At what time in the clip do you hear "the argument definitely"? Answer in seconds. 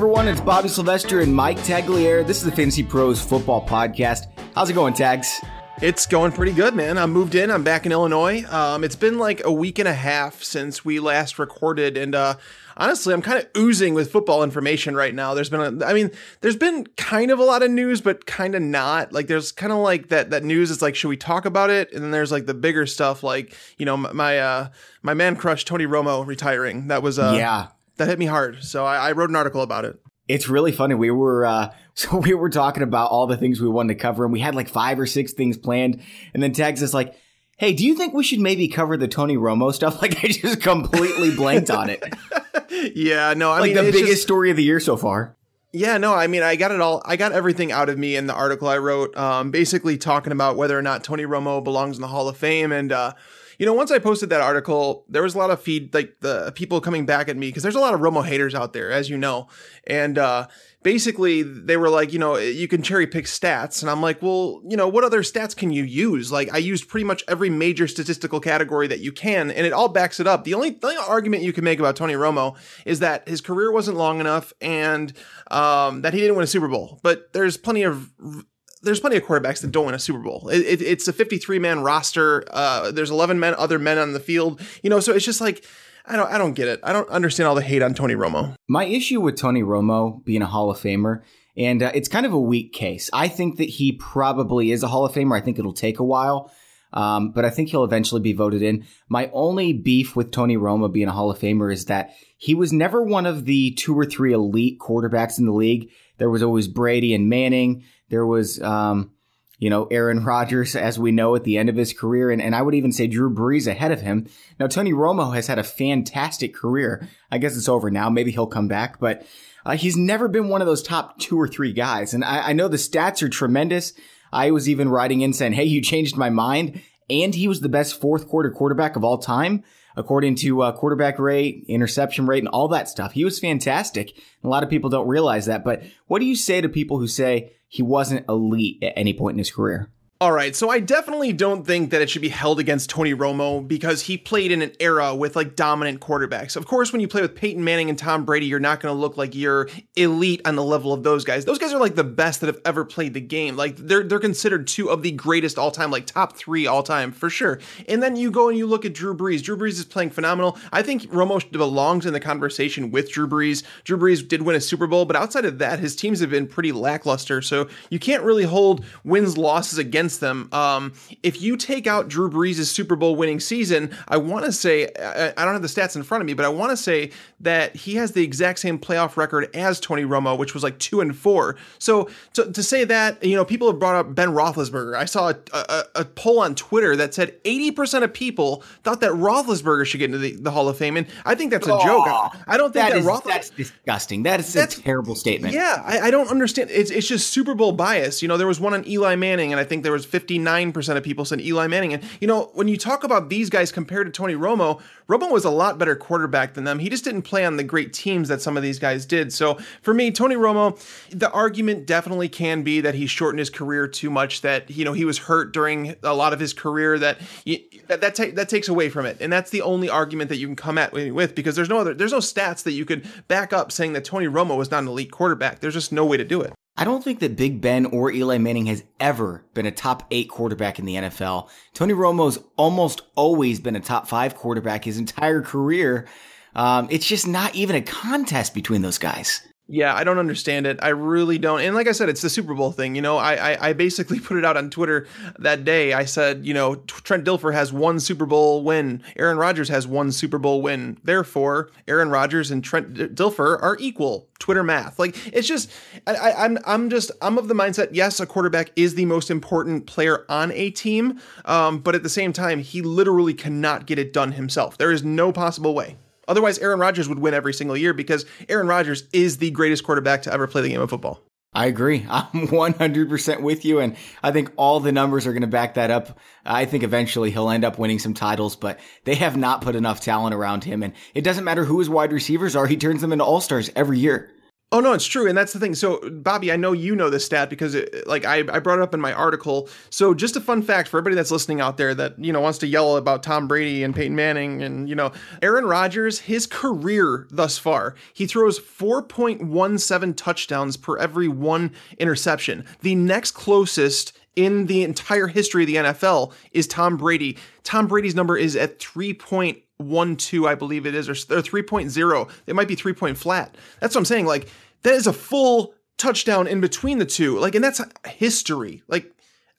211.10-212.28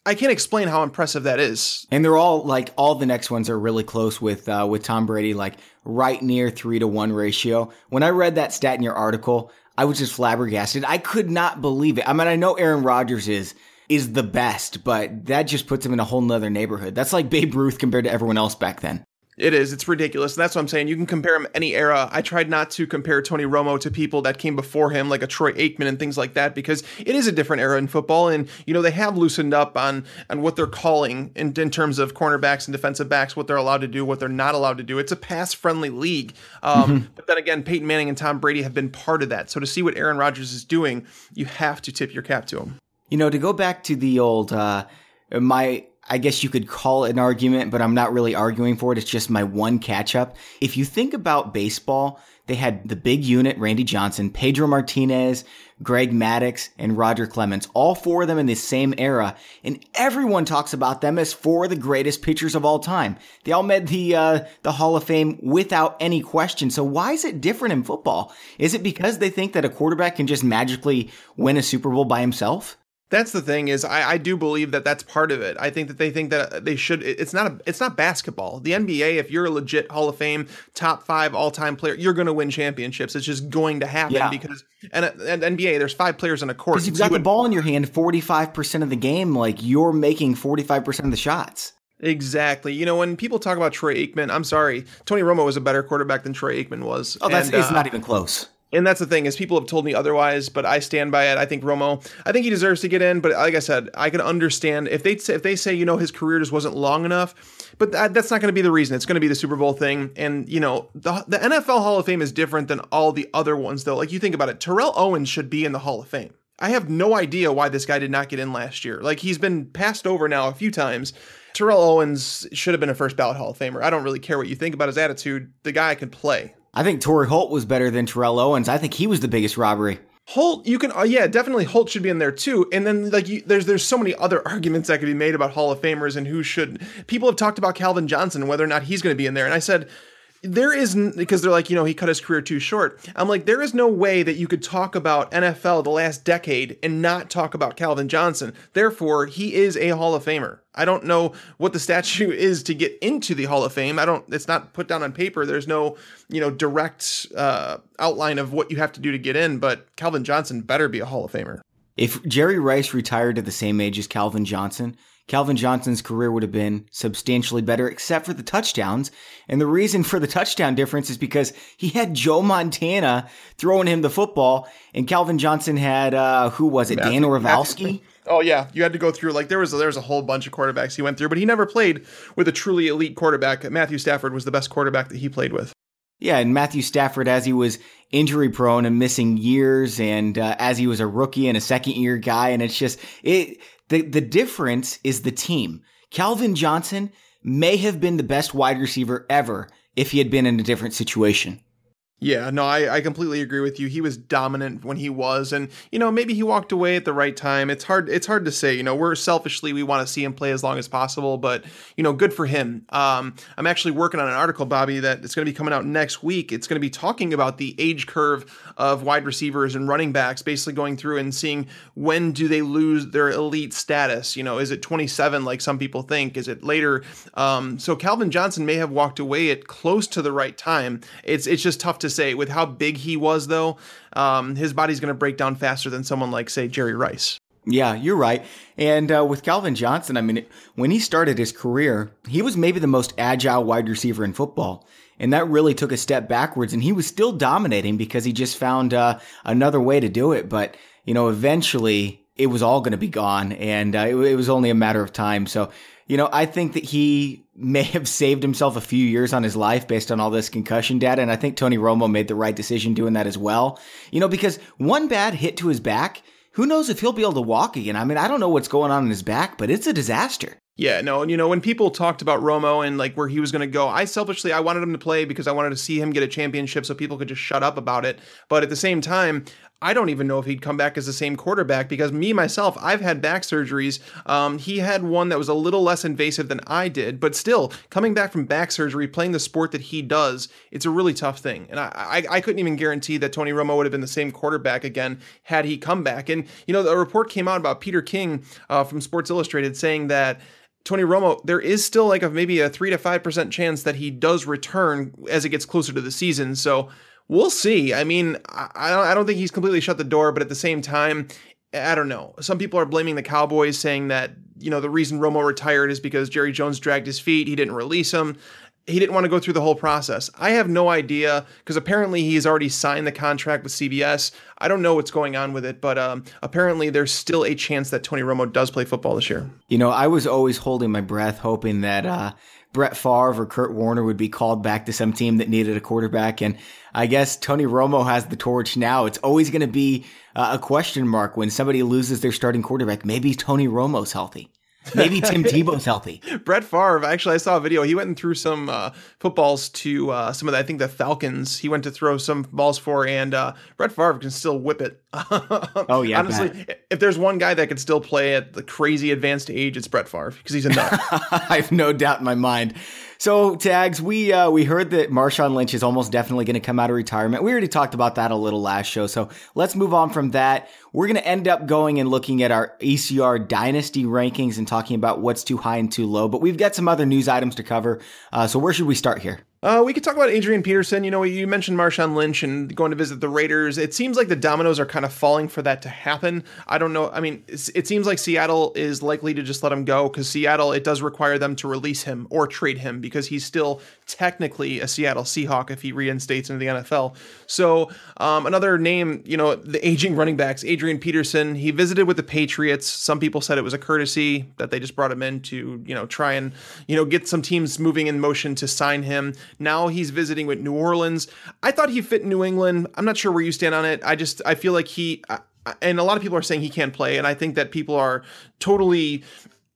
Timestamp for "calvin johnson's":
165.31-166.01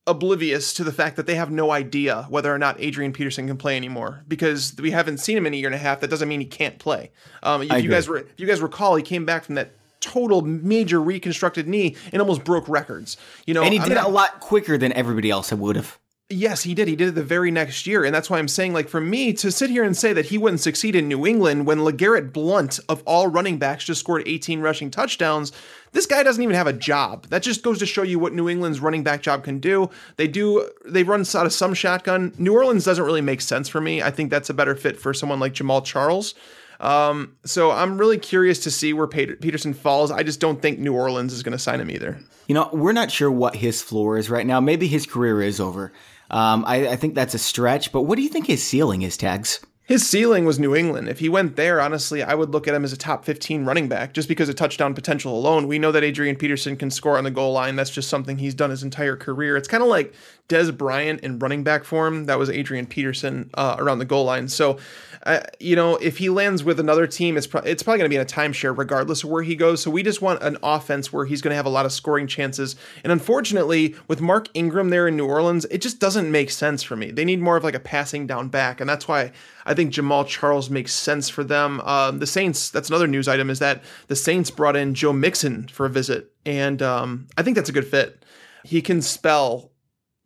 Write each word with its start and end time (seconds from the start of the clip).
oblivious 0.07 0.73
to 0.73 0.83
the 0.83 0.91
fact 0.91 1.15
that 1.15 1.25
they 1.25 1.35
have 1.35 1.49
no 1.49 1.71
idea 1.71 2.25
whether 2.29 2.53
or 2.53 2.57
not 2.59 2.79
Adrian 2.79 3.11
Peterson 3.11 3.47
can 3.47 3.57
play 3.57 3.75
anymore 3.75 4.23
because 4.27 4.75
we 4.79 4.91
haven't 4.91 5.17
seen 5.17 5.37
him 5.37 5.45
in 5.45 5.53
a 5.53 5.57
year 5.57 5.67
and 5.67 5.75
a 5.75 5.79
half. 5.79 5.99
That 5.99 6.09
doesn't 6.09 6.27
mean 6.27 6.39
he 6.39 6.45
can't 6.45 6.77
play. 6.77 7.11
Um, 7.43 7.63
if 7.63 7.83
you 7.83 7.89
guys 7.89 8.07
re- 8.07 8.21
if 8.21 8.39
you 8.39 8.45
guys 8.45 8.61
recall, 8.61 8.95
he 8.95 9.03
came 9.03 9.25
back 9.25 9.43
from 9.43 9.55
that 9.55 9.71
total 9.99 10.41
major 10.43 11.01
reconstructed 11.01 11.67
knee 11.67 11.95
and 12.11 12.21
almost 12.21 12.43
broke 12.43 12.69
records. 12.69 13.17
You 13.47 13.55
know, 13.55 13.63
and 13.63 13.73
he 13.73 13.79
did 13.79 13.85
I 13.85 13.89
mean, 13.89 13.97
it 13.97 14.03
a 14.03 14.09
lot 14.09 14.39
quicker 14.39 14.77
than 14.77 14.93
everybody 14.93 15.31
else 15.31 15.51
would 15.51 15.75
have. 15.75 15.99
Yes, 16.31 16.63
he 16.63 16.73
did. 16.73 16.87
He 16.87 16.95
did 16.95 17.09
it 17.09 17.15
the 17.15 17.23
very 17.23 17.51
next 17.51 17.85
year. 17.85 18.03
And 18.03 18.13
that's 18.13 18.31
why 18.31 18.39
I'm 18.39 18.47
saying, 18.47 18.73
like, 18.73 18.89
for 18.89 18.99
me 18.99 19.31
to 19.33 19.51
sit 19.51 19.69
here 19.69 19.83
and 19.83 19.95
say 19.95 20.11
that 20.11 20.25
he 20.25 20.39
wouldn't 20.39 20.59
succeed 20.59 20.95
in 20.95 21.07
New 21.07 21.23
England 21.27 21.67
when 21.67 21.79
LeGarrette 21.79 22.33
Blunt, 22.33 22.79
of 22.89 23.03
all 23.05 23.27
running 23.27 23.59
backs, 23.59 23.83
just 23.83 23.99
scored 23.99 24.23
18 24.25 24.59
rushing 24.59 24.89
touchdowns, 24.89 25.51
this 25.91 26.07
guy 26.07 26.23
doesn't 26.23 26.41
even 26.41 26.55
have 26.55 26.65
a 26.65 26.73
job. 26.73 27.27
That 27.27 27.43
just 27.43 27.61
goes 27.61 27.77
to 27.77 27.85
show 27.85 28.01
you 28.01 28.17
what 28.17 28.33
New 28.33 28.49
England's 28.49 28.79
running 28.79 29.03
back 29.03 29.21
job 29.21 29.43
can 29.43 29.59
do. 29.59 29.91
They 30.17 30.27
do, 30.27 30.67
they 30.83 31.03
run 31.03 31.21
out 31.21 31.45
of 31.45 31.53
some 31.53 31.75
shotgun. 31.75 32.33
New 32.39 32.55
Orleans 32.55 32.85
doesn't 32.85 33.05
really 33.05 33.21
make 33.21 33.41
sense 33.41 33.69
for 33.69 33.79
me. 33.79 34.01
I 34.01 34.09
think 34.09 34.31
that's 34.31 34.49
a 34.49 34.53
better 34.55 34.75
fit 34.75 34.99
for 34.99 35.13
someone 35.13 35.39
like 35.39 35.53
Jamaal 35.53 35.85
Charles. 35.85 36.33
Um, 36.79 37.35
so 37.45 37.71
I'm 37.71 37.97
really 37.97 38.17
curious 38.17 38.59
to 38.63 38.71
see 38.71 38.93
where 38.93 39.07
Peterson 39.07 39.73
falls. 39.73 40.11
I 40.11 40.23
just 40.23 40.39
don't 40.39 40.61
think 40.61 40.79
New 40.79 40.93
Orleans 40.93 41.33
is 41.33 41.43
going 41.43 41.53
to 41.53 41.59
sign 41.59 41.79
him 41.79 41.91
either. 41.91 42.19
You 42.47 42.55
know, 42.55 42.69
we're 42.73 42.91
not 42.91 43.11
sure 43.11 43.31
what 43.31 43.55
his 43.55 43.81
floor 43.81 44.17
is 44.17 44.29
right 44.29 44.45
now. 44.45 44.59
Maybe 44.59 44.87
his 44.87 45.05
career 45.05 45.41
is 45.41 45.59
over. 45.59 45.93
Um, 46.31 46.63
I, 46.67 46.89
I 46.89 46.95
think 46.95 47.15
that's 47.15 47.33
a 47.33 47.39
stretch, 47.39 47.91
but 47.91 48.03
what 48.03 48.15
do 48.15 48.21
you 48.21 48.29
think 48.29 48.47
his 48.47 48.63
ceiling 48.63 49.01
is, 49.01 49.17
Tags? 49.17 49.59
His 49.87 50.07
ceiling 50.07 50.45
was 50.45 50.57
New 50.57 50.75
England. 50.75 51.09
If 51.09 51.19
he 51.19 51.29
went 51.29 51.57
there, 51.57 51.79
honestly, 51.79 52.23
I 52.23 52.33
would 52.33 52.49
look 52.49 52.67
at 52.67 52.73
him 52.73 52.83
as 52.83 52.91
a 52.91 52.97
top 52.97 53.23
15 53.23 53.65
running 53.65 53.87
back 53.87 54.13
just 54.13 54.27
because 54.27 54.49
of 54.49 54.55
touchdown 54.55 54.95
potential 54.95 55.37
alone. 55.37 55.67
We 55.67 55.77
know 55.77 55.91
that 55.91 56.03
Adrian 56.03 56.37
Peterson 56.37 56.75
can 56.75 56.89
score 56.89 57.19
on 57.19 57.23
the 57.23 57.29
goal 57.29 57.53
line. 57.53 57.75
That's 57.75 57.91
just 57.91 58.09
something 58.09 58.39
he's 58.39 58.55
done 58.55 58.71
his 58.71 58.81
entire 58.81 59.15
career. 59.15 59.55
It's 59.55 59.67
kind 59.67 59.83
of 59.83 59.89
like 59.89 60.11
Dez 60.47 60.75
Bryant 60.75 61.21
in 61.21 61.39
running 61.39 61.63
back 61.63 61.83
form. 61.83 62.25
That 62.25 62.37
was 62.37 62.49
Adrian 62.49 62.85
Peterson 62.85 63.49
uh, 63.55 63.75
around 63.79 63.99
the 63.99 64.05
goal 64.05 64.25
line. 64.25 64.47
So 64.47 64.77
uh, 65.25 65.39
you 65.59 65.75
know, 65.75 65.95
if 65.95 66.19
he 66.19 66.29
lands 66.29 66.63
with 66.63 66.79
another 66.79 67.07
team, 67.07 67.35
it's, 67.35 67.47
pro- 67.47 67.61
it's 67.61 67.81
probably 67.81 67.97
going 67.97 68.09
to 68.09 68.13
be 68.13 68.15
in 68.15 68.21
a 68.21 68.25
timeshare 68.25 68.77
regardless 68.77 69.23
of 69.23 69.31
where 69.31 69.41
he 69.41 69.55
goes. 69.55 69.81
So 69.81 69.89
we 69.89 70.03
just 70.03 70.21
want 70.21 70.43
an 70.43 70.57
offense 70.61 71.11
where 71.11 71.25
he's 71.25 71.41
going 71.41 71.49
to 71.49 71.55
have 71.55 71.65
a 71.65 71.69
lot 71.69 71.85
of 71.85 71.91
scoring 71.91 72.27
chances. 72.27 72.75
And 73.03 73.11
unfortunately, 73.11 73.95
with 74.07 74.21
Mark 74.21 74.49
Ingram 74.53 74.89
there 74.89 75.07
in 75.07 75.17
New 75.17 75.25
Orleans, 75.25 75.65
it 75.65 75.79
just 75.79 75.99
doesn't 75.99 76.31
make 76.31 76.51
sense 76.51 76.83
for 76.83 76.95
me. 76.95 77.09
They 77.09 77.25
need 77.25 77.41
more 77.41 77.57
of 77.57 77.63
like 77.63 77.73
a 77.73 77.79
passing 77.79 78.27
down 78.27 78.49
back. 78.49 78.79
And 78.79 78.87
that's 78.87 79.07
why 79.07 79.31
I 79.65 79.73
think 79.73 79.91
Jamaal 79.91 80.27
Charles 80.27 80.69
makes 80.69 80.93
sense 80.93 81.27
for 81.27 81.43
them. 81.43 81.81
Um, 81.81 82.19
the 82.19 82.27
Saints, 82.27 82.69
that's 82.69 82.89
another 82.89 83.07
news 83.07 83.27
item, 83.27 83.49
is 83.49 83.57
that 83.59 83.83
the 84.07 84.15
Saints 84.15 84.51
brought 84.51 84.75
in 84.75 84.93
Joe 84.93 85.13
Mixon 85.13 85.67
for 85.69 85.87
a 85.87 85.89
visit. 85.89 86.31
And 86.45 86.83
um, 86.83 87.27
I 87.35 87.41
think 87.41 87.55
that's 87.55 87.69
a 87.69 87.73
good 87.73 87.87
fit. 87.87 88.23
He 88.63 88.79
can 88.79 89.01
spell 89.01 89.71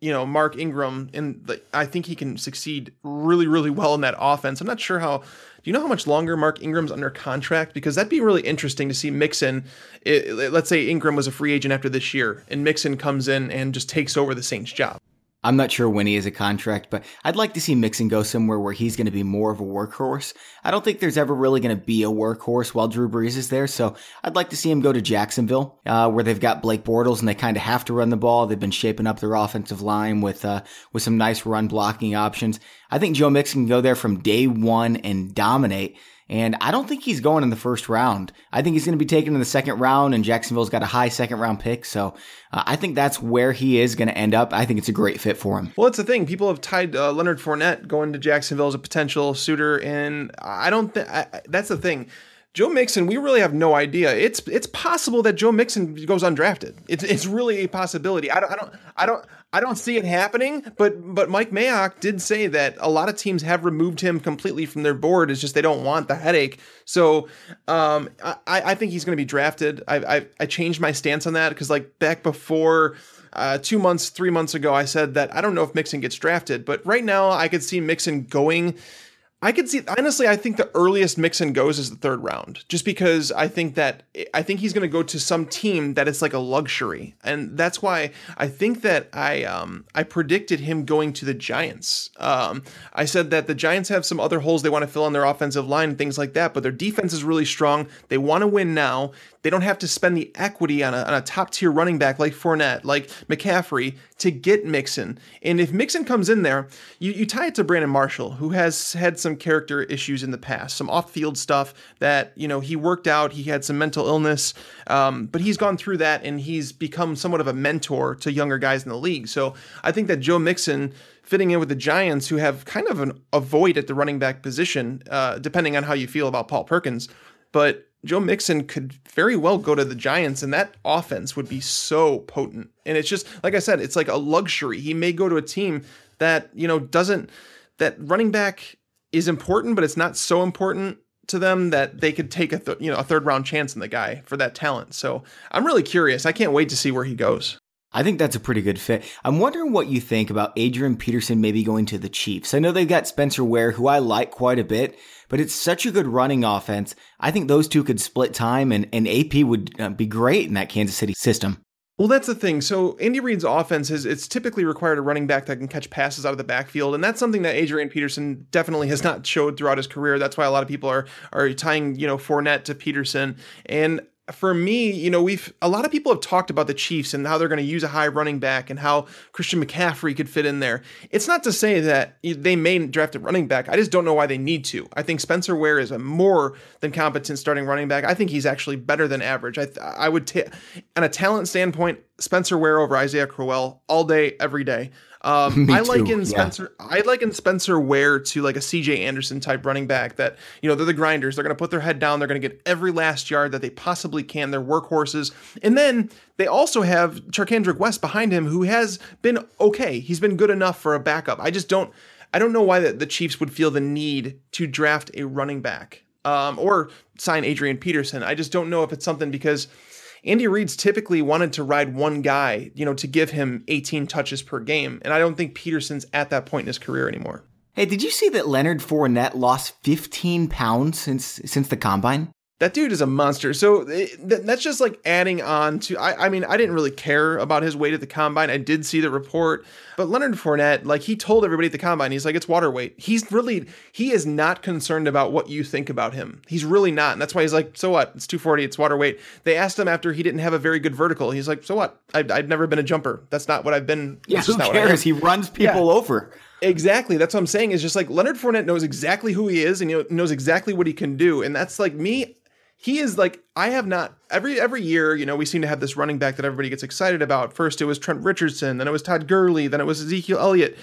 you 0.00 0.10
know 0.10 0.26
Mark 0.26 0.58
Ingram, 0.58 1.10
and 1.12 1.40
the, 1.44 1.60
I 1.72 1.86
think 1.86 2.06
he 2.06 2.14
can 2.14 2.36
succeed 2.36 2.92
really, 3.02 3.46
really 3.46 3.70
well 3.70 3.94
in 3.94 4.00
that 4.00 4.14
offense. 4.18 4.60
I'm 4.60 4.66
not 4.66 4.80
sure 4.80 4.98
how. 4.98 5.18
Do 5.18 5.68
you 5.68 5.74
know 5.74 5.82
how 5.82 5.88
much 5.88 6.06
longer 6.06 6.38
Mark 6.38 6.62
Ingram's 6.62 6.90
under 6.90 7.10
contract? 7.10 7.74
Because 7.74 7.94
that'd 7.94 8.08
be 8.08 8.22
really 8.22 8.40
interesting 8.40 8.88
to 8.88 8.94
see 8.94 9.10
Mixon. 9.10 9.64
It, 10.02 10.50
let's 10.50 10.70
say 10.70 10.88
Ingram 10.88 11.16
was 11.16 11.26
a 11.26 11.32
free 11.32 11.52
agent 11.52 11.72
after 11.72 11.90
this 11.90 12.14
year, 12.14 12.44
and 12.48 12.64
Mixon 12.64 12.96
comes 12.96 13.28
in 13.28 13.50
and 13.50 13.74
just 13.74 13.88
takes 13.88 14.16
over 14.16 14.34
the 14.34 14.42
Saints' 14.42 14.72
job. 14.72 14.99
I'm 15.42 15.56
not 15.56 15.72
sure 15.72 15.88
when 15.88 16.06
he 16.06 16.16
has 16.16 16.26
a 16.26 16.30
contract, 16.30 16.88
but 16.90 17.04
I'd 17.24 17.36
like 17.36 17.54
to 17.54 17.60
see 17.60 17.74
Mixon 17.74 18.08
go 18.08 18.22
somewhere 18.22 18.60
where 18.60 18.74
he's 18.74 18.96
going 18.96 19.06
to 19.06 19.10
be 19.10 19.22
more 19.22 19.50
of 19.50 19.60
a 19.60 19.64
workhorse. 19.64 20.34
I 20.62 20.70
don't 20.70 20.84
think 20.84 21.00
there's 21.00 21.16
ever 21.16 21.34
really 21.34 21.60
going 21.60 21.74
to 21.74 21.82
be 21.82 22.02
a 22.02 22.10
workhorse 22.10 22.74
while 22.74 22.88
Drew 22.88 23.08
Brees 23.08 23.38
is 23.38 23.48
there, 23.48 23.66
so 23.66 23.96
I'd 24.22 24.36
like 24.36 24.50
to 24.50 24.56
see 24.56 24.70
him 24.70 24.80
go 24.80 24.92
to 24.92 25.00
Jacksonville, 25.00 25.80
uh, 25.86 26.10
where 26.10 26.24
they've 26.24 26.38
got 26.38 26.60
Blake 26.60 26.84
Bortles 26.84 27.20
and 27.20 27.28
they 27.28 27.34
kind 27.34 27.56
of 27.56 27.62
have 27.62 27.86
to 27.86 27.94
run 27.94 28.10
the 28.10 28.16
ball. 28.16 28.46
They've 28.46 28.60
been 28.60 28.70
shaping 28.70 29.06
up 29.06 29.20
their 29.20 29.34
offensive 29.34 29.80
line 29.80 30.20
with 30.20 30.44
uh, 30.44 30.62
with 30.92 31.02
some 31.02 31.16
nice 31.16 31.46
run 31.46 31.68
blocking 31.68 32.14
options. 32.14 32.60
I 32.90 32.98
think 32.98 33.16
Joe 33.16 33.30
Mixon 33.30 33.62
can 33.62 33.68
go 33.68 33.80
there 33.80 33.96
from 33.96 34.20
day 34.20 34.46
one 34.46 34.96
and 34.96 35.34
dominate. 35.34 35.96
And 36.30 36.56
I 36.60 36.70
don't 36.70 36.88
think 36.88 37.02
he's 37.02 37.18
going 37.18 37.42
in 37.42 37.50
the 37.50 37.56
first 37.56 37.88
round. 37.88 38.32
I 38.52 38.62
think 38.62 38.74
he's 38.74 38.84
going 38.84 38.96
to 38.96 39.04
be 39.04 39.04
taken 39.04 39.34
in 39.34 39.40
the 39.40 39.44
second 39.44 39.80
round, 39.80 40.14
and 40.14 40.22
Jacksonville's 40.22 40.70
got 40.70 40.80
a 40.82 40.86
high 40.86 41.08
second 41.08 41.40
round 41.40 41.58
pick. 41.58 41.84
So 41.84 42.14
uh, 42.52 42.62
I 42.66 42.76
think 42.76 42.94
that's 42.94 43.20
where 43.20 43.50
he 43.50 43.80
is 43.80 43.96
going 43.96 44.06
to 44.06 44.16
end 44.16 44.32
up. 44.32 44.52
I 44.52 44.64
think 44.64 44.78
it's 44.78 44.88
a 44.88 44.92
great 44.92 45.20
fit 45.20 45.36
for 45.36 45.58
him. 45.58 45.72
Well, 45.76 45.88
it's 45.88 45.96
the 45.96 46.04
thing. 46.04 46.26
People 46.26 46.46
have 46.46 46.60
tied 46.60 46.94
uh, 46.94 47.10
Leonard 47.12 47.40
Fournette 47.40 47.88
going 47.88 48.12
to 48.12 48.18
Jacksonville 48.18 48.68
as 48.68 48.74
a 48.74 48.78
potential 48.78 49.34
suitor, 49.34 49.80
and 49.82 50.30
I 50.38 50.70
don't 50.70 50.94
think 50.94 51.08
that's 51.48 51.68
the 51.68 51.76
thing. 51.76 52.08
Joe 52.52 52.68
Mixon, 52.68 53.06
we 53.06 53.16
really 53.16 53.40
have 53.40 53.54
no 53.54 53.74
idea. 53.74 54.14
It's 54.14 54.40
it's 54.48 54.66
possible 54.68 55.22
that 55.22 55.34
Joe 55.34 55.52
Mixon 55.52 55.94
goes 56.06 56.22
undrafted. 56.22 56.76
It's 56.88 57.04
it's 57.04 57.26
really 57.26 57.58
a 57.58 57.68
possibility. 57.68 58.30
I 58.30 58.40
don't 58.40 58.52
I 58.52 58.56
don't 58.56 58.74
I 58.96 59.06
don't 59.06 59.24
I 59.52 59.60
don't 59.60 59.76
see 59.76 59.96
it 59.96 60.04
happening. 60.04 60.64
But 60.76 61.14
but 61.14 61.28
Mike 61.28 61.50
Mayock 61.50 62.00
did 62.00 62.22
say 62.22 62.46
that 62.48 62.76
a 62.78 62.90
lot 62.90 63.08
of 63.08 63.16
teams 63.16 63.42
have 63.42 63.64
removed 63.64 64.00
him 64.00 64.20
completely 64.20 64.66
from 64.66 64.82
their 64.82 64.94
board. 64.94 65.30
It's 65.30 65.40
just 65.40 65.54
they 65.54 65.62
don't 65.62 65.84
want 65.84 66.08
the 66.08 66.14
headache. 66.14 66.60
So 66.84 67.28
um, 67.66 68.10
I 68.22 68.36
I 68.46 68.74
think 68.74 68.92
he's 68.92 69.04
going 69.04 69.16
to 69.16 69.20
be 69.20 69.24
drafted. 69.24 69.82
I, 69.88 69.96
I 69.96 70.26
I 70.38 70.46
changed 70.46 70.80
my 70.80 70.92
stance 70.92 71.26
on 71.26 71.32
that 71.34 71.50
because 71.50 71.70
like 71.70 71.98
back 71.98 72.22
before. 72.22 72.96
Uh, 73.32 73.56
two 73.58 73.78
months, 73.78 74.08
three 74.08 74.28
months 74.28 74.54
ago, 74.54 74.74
I 74.74 74.84
said 74.84 75.14
that 75.14 75.32
I 75.32 75.40
don't 75.40 75.54
know 75.54 75.62
if 75.62 75.72
Mixon 75.72 76.00
gets 76.00 76.16
drafted, 76.16 76.64
but 76.64 76.84
right 76.84 77.04
now 77.04 77.30
I 77.30 77.46
could 77.46 77.62
see 77.62 77.80
Mixon 77.80 78.24
going 78.24 78.74
I 79.42 79.52
could 79.52 79.70
see 79.70 79.82
honestly. 79.96 80.28
I 80.28 80.36
think 80.36 80.58
the 80.58 80.70
earliest 80.74 81.16
Mixon 81.16 81.54
goes 81.54 81.78
is 81.78 81.88
the 81.88 81.96
third 81.96 82.22
round, 82.22 82.68
just 82.68 82.84
because 82.84 83.32
I 83.32 83.48
think 83.48 83.74
that 83.74 84.02
I 84.34 84.42
think 84.42 84.60
he's 84.60 84.74
going 84.74 84.82
to 84.82 84.88
go 84.88 85.02
to 85.02 85.18
some 85.18 85.46
team 85.46 85.94
that 85.94 86.06
is 86.08 86.20
like 86.20 86.34
a 86.34 86.38
luxury, 86.38 87.14
and 87.24 87.56
that's 87.56 87.80
why 87.80 88.10
I 88.36 88.48
think 88.48 88.82
that 88.82 89.08
I 89.14 89.44
um 89.44 89.86
I 89.94 90.02
predicted 90.02 90.60
him 90.60 90.84
going 90.84 91.14
to 91.14 91.24
the 91.24 91.32
Giants. 91.32 92.10
Um, 92.18 92.62
I 92.92 93.06
said 93.06 93.30
that 93.30 93.46
the 93.46 93.54
Giants 93.54 93.88
have 93.88 94.04
some 94.04 94.20
other 94.20 94.40
holes 94.40 94.62
they 94.62 94.68
want 94.68 94.82
to 94.82 94.88
fill 94.88 95.04
on 95.04 95.14
their 95.14 95.24
offensive 95.24 95.66
line 95.66 95.90
and 95.90 95.98
things 95.98 96.18
like 96.18 96.34
that, 96.34 96.52
but 96.52 96.62
their 96.62 96.72
defense 96.72 97.14
is 97.14 97.24
really 97.24 97.46
strong. 97.46 97.88
They 98.08 98.18
want 98.18 98.42
to 98.42 98.46
win 98.46 98.74
now. 98.74 99.12
They 99.42 99.48
don't 99.48 99.62
have 99.62 99.78
to 99.78 99.88
spend 99.88 100.18
the 100.18 100.30
equity 100.34 100.84
on 100.84 100.92
a, 100.92 100.98
on 100.98 101.14
a 101.14 101.22
top 101.22 101.50
tier 101.50 101.70
running 101.70 101.98
back 101.98 102.18
like 102.18 102.34
Fournette, 102.34 102.84
like 102.84 103.08
McCaffrey 103.28 103.96
to 104.20 104.30
get 104.30 104.64
Mixon. 104.64 105.18
And 105.42 105.60
if 105.60 105.72
Mixon 105.72 106.04
comes 106.04 106.28
in 106.28 106.42
there, 106.42 106.68
you, 106.98 107.12
you 107.12 107.26
tie 107.26 107.46
it 107.46 107.54
to 107.56 107.64
Brandon 107.64 107.90
Marshall, 107.90 108.32
who 108.32 108.50
has 108.50 108.92
had 108.92 109.18
some 109.18 109.36
character 109.36 109.82
issues 109.82 110.22
in 110.22 110.30
the 110.30 110.38
past, 110.38 110.76
some 110.76 110.88
off 110.88 111.10
field 111.10 111.36
stuff 111.36 111.74
that, 111.98 112.32
you 112.36 112.46
know, 112.46 112.60
he 112.60 112.76
worked 112.76 113.06
out. 113.06 113.32
He 113.32 113.44
had 113.44 113.64
some 113.64 113.78
mental 113.78 114.06
illness, 114.06 114.54
um, 114.86 115.26
but 115.26 115.40
he's 115.40 115.56
gone 115.56 115.76
through 115.76 115.98
that 115.98 116.24
and 116.24 116.40
he's 116.40 116.72
become 116.72 117.16
somewhat 117.16 117.40
of 117.40 117.46
a 117.46 117.52
mentor 117.52 118.14
to 118.16 118.32
younger 118.32 118.58
guys 118.58 118.84
in 118.84 118.90
the 118.90 118.96
league. 118.96 119.26
So 119.28 119.54
I 119.82 119.92
think 119.92 120.06
that 120.08 120.18
Joe 120.18 120.38
Mixon 120.38 120.92
fitting 121.22 121.50
in 121.50 121.58
with 121.58 121.68
the 121.68 121.76
Giants, 121.76 122.28
who 122.28 122.36
have 122.36 122.64
kind 122.64 122.88
of 122.88 123.00
an, 123.00 123.20
a 123.32 123.40
void 123.40 123.78
at 123.78 123.86
the 123.86 123.94
running 123.94 124.18
back 124.18 124.42
position, 124.42 125.02
uh, 125.10 125.38
depending 125.38 125.76
on 125.76 125.84
how 125.84 125.94
you 125.94 126.06
feel 126.06 126.28
about 126.28 126.48
Paul 126.48 126.64
Perkins. 126.64 127.08
But 127.52 127.89
Joe 128.04 128.20
Mixon 128.20 128.66
could 128.66 128.94
very 129.10 129.36
well 129.36 129.58
go 129.58 129.74
to 129.74 129.84
the 129.84 129.94
Giants, 129.94 130.42
and 130.42 130.52
that 130.54 130.76
offense 130.84 131.36
would 131.36 131.48
be 131.48 131.60
so 131.60 132.20
potent. 132.20 132.70
And 132.86 132.96
it's 132.96 133.08
just 133.08 133.26
like 133.42 133.54
I 133.54 133.58
said, 133.58 133.80
it's 133.80 133.96
like 133.96 134.08
a 134.08 134.16
luxury. 134.16 134.80
He 134.80 134.94
may 134.94 135.12
go 135.12 135.28
to 135.28 135.36
a 135.36 135.42
team 135.42 135.82
that 136.18 136.50
you 136.54 136.66
know 136.66 136.78
doesn't 136.78 137.30
that 137.78 137.96
running 137.98 138.30
back 138.30 138.76
is 139.12 139.28
important, 139.28 139.74
but 139.74 139.84
it's 139.84 139.96
not 139.96 140.16
so 140.16 140.42
important 140.42 140.98
to 141.26 141.38
them 141.38 141.70
that 141.70 142.00
they 142.00 142.12
could 142.12 142.30
take 142.30 142.52
a 142.52 142.58
th- 142.58 142.78
you 142.80 142.90
know 142.90 142.96
a 142.96 143.04
third 143.04 143.26
round 143.26 143.44
chance 143.44 143.74
in 143.74 143.80
the 143.80 143.88
guy 143.88 144.22
for 144.24 144.36
that 144.36 144.54
talent. 144.54 144.94
So 144.94 145.22
I'm 145.50 145.66
really 145.66 145.82
curious. 145.82 146.24
I 146.24 146.32
can't 146.32 146.52
wait 146.52 146.68
to 146.70 146.76
see 146.76 146.90
where 146.90 147.04
he 147.04 147.14
goes. 147.14 147.58
I 147.92 148.04
think 148.04 148.18
that's 148.18 148.36
a 148.36 148.40
pretty 148.40 148.62
good 148.62 148.78
fit. 148.78 149.04
I'm 149.24 149.40
wondering 149.40 149.72
what 149.72 149.88
you 149.88 150.00
think 150.00 150.30
about 150.30 150.52
Adrian 150.54 150.96
Peterson 150.96 151.40
maybe 151.40 151.64
going 151.64 151.86
to 151.86 151.98
the 151.98 152.08
Chiefs. 152.08 152.54
I 152.54 152.60
know 152.60 152.70
they've 152.70 152.86
got 152.86 153.08
Spencer 153.08 153.42
Ware, 153.42 153.72
who 153.72 153.88
I 153.88 153.98
like 153.98 154.30
quite 154.30 154.60
a 154.60 154.64
bit, 154.64 154.96
but 155.30 155.40
it's 155.40 155.54
such 155.54 155.86
a 155.86 155.90
good 155.90 156.06
running 156.06 156.44
offense. 156.44 156.94
I 157.18 157.30
think 157.30 157.48
those 157.48 157.66
two 157.66 157.82
could 157.82 158.00
split 158.00 158.34
time, 158.34 158.70
and, 158.70 158.86
and 158.92 159.08
AP 159.08 159.36
would 159.36 159.80
uh, 159.80 159.88
be 159.88 160.06
great 160.06 160.46
in 160.48 160.54
that 160.54 160.68
Kansas 160.68 160.96
City 160.96 161.14
system. 161.14 161.64
Well, 162.00 162.08
that's 162.08 162.26
the 162.26 162.34
thing. 162.34 162.62
So 162.62 162.96
Andy 162.96 163.20
Reid's 163.20 163.44
offense 163.44 163.90
is 163.90 164.06
it's 164.06 164.26
typically 164.26 164.64
required 164.64 164.96
a 164.96 165.02
running 165.02 165.26
back 165.26 165.44
that 165.44 165.58
can 165.58 165.68
catch 165.68 165.90
passes 165.90 166.24
out 166.24 166.32
of 166.32 166.38
the 166.38 166.44
backfield, 166.44 166.94
and 166.94 167.04
that's 167.04 167.20
something 167.20 167.42
that 167.42 167.54
Adrian 167.54 167.90
Peterson 167.90 168.46
definitely 168.50 168.88
has 168.88 169.04
not 169.04 169.26
showed 169.26 169.58
throughout 169.58 169.76
his 169.76 169.86
career. 169.86 170.18
That's 170.18 170.38
why 170.38 170.46
a 170.46 170.50
lot 170.50 170.62
of 170.62 170.68
people 170.68 170.88
are 170.88 171.06
are 171.34 171.52
tying 171.52 171.96
you 171.96 172.06
know 172.06 172.16
Fournette 172.16 172.64
to 172.64 172.74
Peterson, 172.74 173.36
and 173.66 174.00
for 174.32 174.54
me, 174.54 174.90
you 174.90 175.10
know, 175.10 175.22
we've 175.22 175.52
a 175.62 175.68
lot 175.68 175.84
of 175.84 175.90
people 175.90 176.12
have 176.12 176.20
talked 176.20 176.50
about 176.50 176.66
the 176.66 176.74
Chiefs 176.74 177.14
and 177.14 177.26
how 177.26 177.38
they're 177.38 177.48
going 177.48 177.58
to 177.58 177.64
use 177.64 177.82
a 177.82 177.88
high 177.88 178.08
running 178.08 178.38
back 178.38 178.70
and 178.70 178.78
how 178.78 179.06
Christian 179.32 179.64
McCaffrey 179.64 180.16
could 180.16 180.28
fit 180.28 180.46
in 180.46 180.60
there. 180.60 180.82
It's 181.10 181.28
not 181.28 181.42
to 181.44 181.52
say 181.52 181.80
that 181.80 182.18
they 182.22 182.56
may 182.56 182.86
draft 182.86 183.14
a 183.14 183.18
running 183.18 183.48
back. 183.48 183.68
I 183.68 183.76
just 183.76 183.90
don't 183.90 184.04
know 184.04 184.14
why 184.14 184.26
they 184.26 184.38
need 184.38 184.64
to. 184.66 184.88
I 184.94 185.02
think 185.02 185.20
Spencer 185.20 185.56
Ware 185.56 185.78
is 185.78 185.90
a 185.90 185.98
more 185.98 186.56
than 186.80 186.92
competent 186.92 187.38
starting 187.38 187.64
running 187.64 187.88
back. 187.88 188.04
I 188.04 188.14
think 188.14 188.30
he's 188.30 188.46
actually 188.46 188.76
better 188.76 189.08
than 189.08 189.22
average. 189.22 189.58
I 189.58 189.68
I 189.80 190.08
would 190.08 190.26
take 190.26 190.48
on 190.96 191.04
a 191.04 191.08
talent 191.08 191.48
standpoint, 191.48 192.00
Spencer 192.18 192.58
Ware 192.58 192.80
over 192.80 192.96
Isaiah 192.96 193.26
Crowell 193.26 193.82
all 193.88 194.04
day, 194.04 194.36
every 194.40 194.64
day. 194.64 194.90
Um, 195.22 195.70
I 195.70 195.80
like 195.80 196.08
in 196.08 196.24
Spencer. 196.24 196.72
Yeah. 196.80 196.86
I 196.90 197.00
like 197.00 197.22
in 197.22 197.32
Spencer 197.32 197.78
Ware 197.78 198.18
to 198.20 198.42
like 198.42 198.56
a 198.56 198.60
CJ 198.60 199.00
Anderson 199.00 199.40
type 199.40 199.66
running 199.66 199.86
back 199.86 200.16
that 200.16 200.36
you 200.62 200.68
know 200.68 200.74
they're 200.74 200.86
the 200.86 200.94
grinders. 200.94 201.36
They're 201.36 201.42
going 201.42 201.54
to 201.54 201.58
put 201.58 201.70
their 201.70 201.80
head 201.80 201.98
down. 201.98 202.18
They're 202.18 202.28
going 202.28 202.40
to 202.40 202.48
get 202.48 202.60
every 202.64 202.90
last 202.90 203.30
yard 203.30 203.52
that 203.52 203.62
they 203.62 203.70
possibly 203.70 204.22
can. 204.22 204.50
They're 204.50 204.60
workhorses, 204.60 205.32
and 205.62 205.76
then 205.76 206.10
they 206.36 206.46
also 206.46 206.82
have 206.82 207.20
Charcandrick 207.26 207.78
West 207.78 208.00
behind 208.00 208.32
him, 208.32 208.46
who 208.46 208.62
has 208.62 208.98
been 209.22 209.44
okay. 209.60 210.00
He's 210.00 210.20
been 210.20 210.36
good 210.36 210.50
enough 210.50 210.80
for 210.80 210.94
a 210.94 211.00
backup. 211.00 211.38
I 211.40 211.50
just 211.50 211.68
don't. 211.68 211.92
I 212.32 212.38
don't 212.38 212.52
know 212.52 212.62
why 212.62 212.78
the, 212.78 212.92
the 212.92 213.06
Chiefs 213.06 213.40
would 213.40 213.52
feel 213.52 213.70
the 213.70 213.80
need 213.80 214.38
to 214.52 214.66
draft 214.66 215.10
a 215.14 215.24
running 215.24 215.62
back 215.62 216.04
um, 216.24 216.58
or 216.58 216.90
sign 217.18 217.44
Adrian 217.44 217.76
Peterson. 217.76 218.22
I 218.22 218.34
just 218.34 218.52
don't 218.52 218.70
know 218.70 218.82
if 218.82 218.92
it's 218.92 219.04
something 219.04 219.30
because 219.30 219.68
Andy 220.24 220.46
Reid's 220.46 220.76
typically 220.76 221.22
wanted 221.22 221.52
to 221.54 221.62
ride 221.62 221.94
one 221.94 222.22
guy, 222.22 222.70
you 222.74 222.84
know, 222.84 222.94
to 222.94 223.06
give 223.06 223.30
him 223.30 223.64
18 223.68 224.06
touches 224.06 224.42
per 224.42 224.60
game. 224.60 225.00
And 225.02 225.12
I 225.12 225.18
don't 225.18 225.36
think 225.36 225.54
Peterson's 225.54 226.06
at 226.12 226.30
that 226.30 226.46
point 226.46 226.64
in 226.64 226.68
his 226.68 226.78
career 226.78 227.08
anymore. 227.08 227.44
Hey, 227.74 227.86
did 227.86 228.02
you 228.02 228.10
see 228.10 228.28
that 228.30 228.48
Leonard 228.48 228.80
Fournette 228.80 229.34
lost 229.34 229.74
15 229.84 230.48
pounds 230.48 230.98
since 230.98 231.40
since 231.44 231.68
the 231.68 231.76
combine? 231.76 232.32
That 232.60 232.74
dude 232.74 232.92
is 232.92 233.00
a 233.00 233.06
monster. 233.06 233.54
So 233.54 233.82
eh, 233.88 234.08
that's 234.18 234.62
just 234.62 234.82
like 234.82 235.00
adding 235.06 235.40
on 235.40 235.78
to. 235.80 235.96
I, 235.96 236.26
I, 236.26 236.28
mean, 236.28 236.44
I 236.44 236.58
didn't 236.58 236.74
really 236.74 236.90
care 236.90 237.38
about 237.38 237.62
his 237.62 237.74
weight 237.74 237.94
at 237.94 238.00
the 238.00 238.06
combine. 238.06 238.50
I 238.50 238.58
did 238.58 238.84
see 238.84 239.00
the 239.00 239.10
report, 239.10 239.64
but 239.96 240.10
Leonard 240.10 240.34
Fournette, 240.34 240.84
like 240.84 241.00
he 241.00 241.16
told 241.16 241.42
everybody 241.46 241.66
at 241.66 241.72
the 241.72 241.78
combine, 241.78 242.12
he's 242.12 242.26
like, 242.26 242.34
it's 242.34 242.46
water 242.46 242.70
weight. 242.70 242.94
He's 242.98 243.32
really, 243.32 243.66
he 243.92 244.12
is 244.12 244.26
not 244.26 244.60
concerned 244.62 245.08
about 245.08 245.32
what 245.32 245.48
you 245.48 245.64
think 245.64 245.88
about 245.88 246.12
him. 246.12 246.42
He's 246.48 246.66
really 246.66 246.92
not, 246.92 247.12
and 247.12 247.22
that's 247.22 247.34
why 247.34 247.40
he's 247.42 247.54
like, 247.54 247.78
so 247.78 247.90
what? 247.90 248.12
It's 248.14 248.26
240. 248.26 248.64
It's 248.64 248.78
water 248.78 248.96
weight. 248.96 249.18
They 249.44 249.56
asked 249.56 249.78
him 249.78 249.88
after 249.88 250.12
he 250.12 250.22
didn't 250.22 250.40
have 250.40 250.52
a 250.52 250.58
very 250.58 250.80
good 250.80 250.94
vertical. 250.94 251.30
He's 251.30 251.48
like, 251.48 251.64
so 251.64 251.74
what? 251.74 251.98
I've, 252.12 252.30
I've 252.30 252.48
never 252.48 252.66
been 252.66 252.78
a 252.78 252.82
jumper. 252.82 253.24
That's 253.30 253.48
not 253.48 253.64
what 253.64 253.72
I've 253.72 253.86
been. 253.86 254.20
Yeah, 254.26 254.42
who 254.42 254.58
cares? 254.58 255.00
He 255.00 255.12
runs 255.12 255.48
people 255.48 255.86
yeah. 255.86 255.92
over. 255.92 256.30
Exactly. 256.62 257.16
That's 257.16 257.32
what 257.32 257.40
I'm 257.40 257.46
saying. 257.46 257.70
Is 257.70 257.80
just 257.80 257.96
like 257.96 258.10
Leonard 258.10 258.36
Fournette 258.36 258.66
knows 258.66 258.82
exactly 258.82 259.32
who 259.32 259.48
he 259.48 259.62
is 259.62 259.80
and 259.80 259.90
he 259.90 260.04
knows 260.10 260.30
exactly 260.30 260.74
what 260.74 260.86
he 260.86 260.92
can 260.92 261.16
do. 261.16 261.42
And 261.42 261.56
that's 261.56 261.78
like 261.78 261.94
me 261.94 262.36
he 262.82 262.98
is 262.98 263.18
like 263.18 263.44
I 263.54 263.68
have 263.68 263.86
not 263.86 264.16
every 264.30 264.58
every 264.58 264.80
year, 264.82 265.14
you 265.14 265.26
know, 265.26 265.36
we 265.36 265.44
seem 265.44 265.60
to 265.60 265.68
have 265.68 265.80
this 265.80 265.98
running 265.98 266.18
back 266.18 266.36
that 266.36 266.46
everybody 266.46 266.70
gets 266.70 266.82
excited 266.82 267.20
about. 267.20 267.52
First 267.52 267.82
it 267.82 267.84
was 267.84 267.98
Trent 267.98 268.24
Richardson, 268.24 268.78
then 268.78 268.88
it 268.88 268.90
was 268.90 269.02
Todd 269.02 269.28
Gurley, 269.28 269.68
then 269.68 269.82
it 269.82 269.86
was 269.86 270.00
Ezekiel 270.00 270.38
Elliott. 270.38 270.78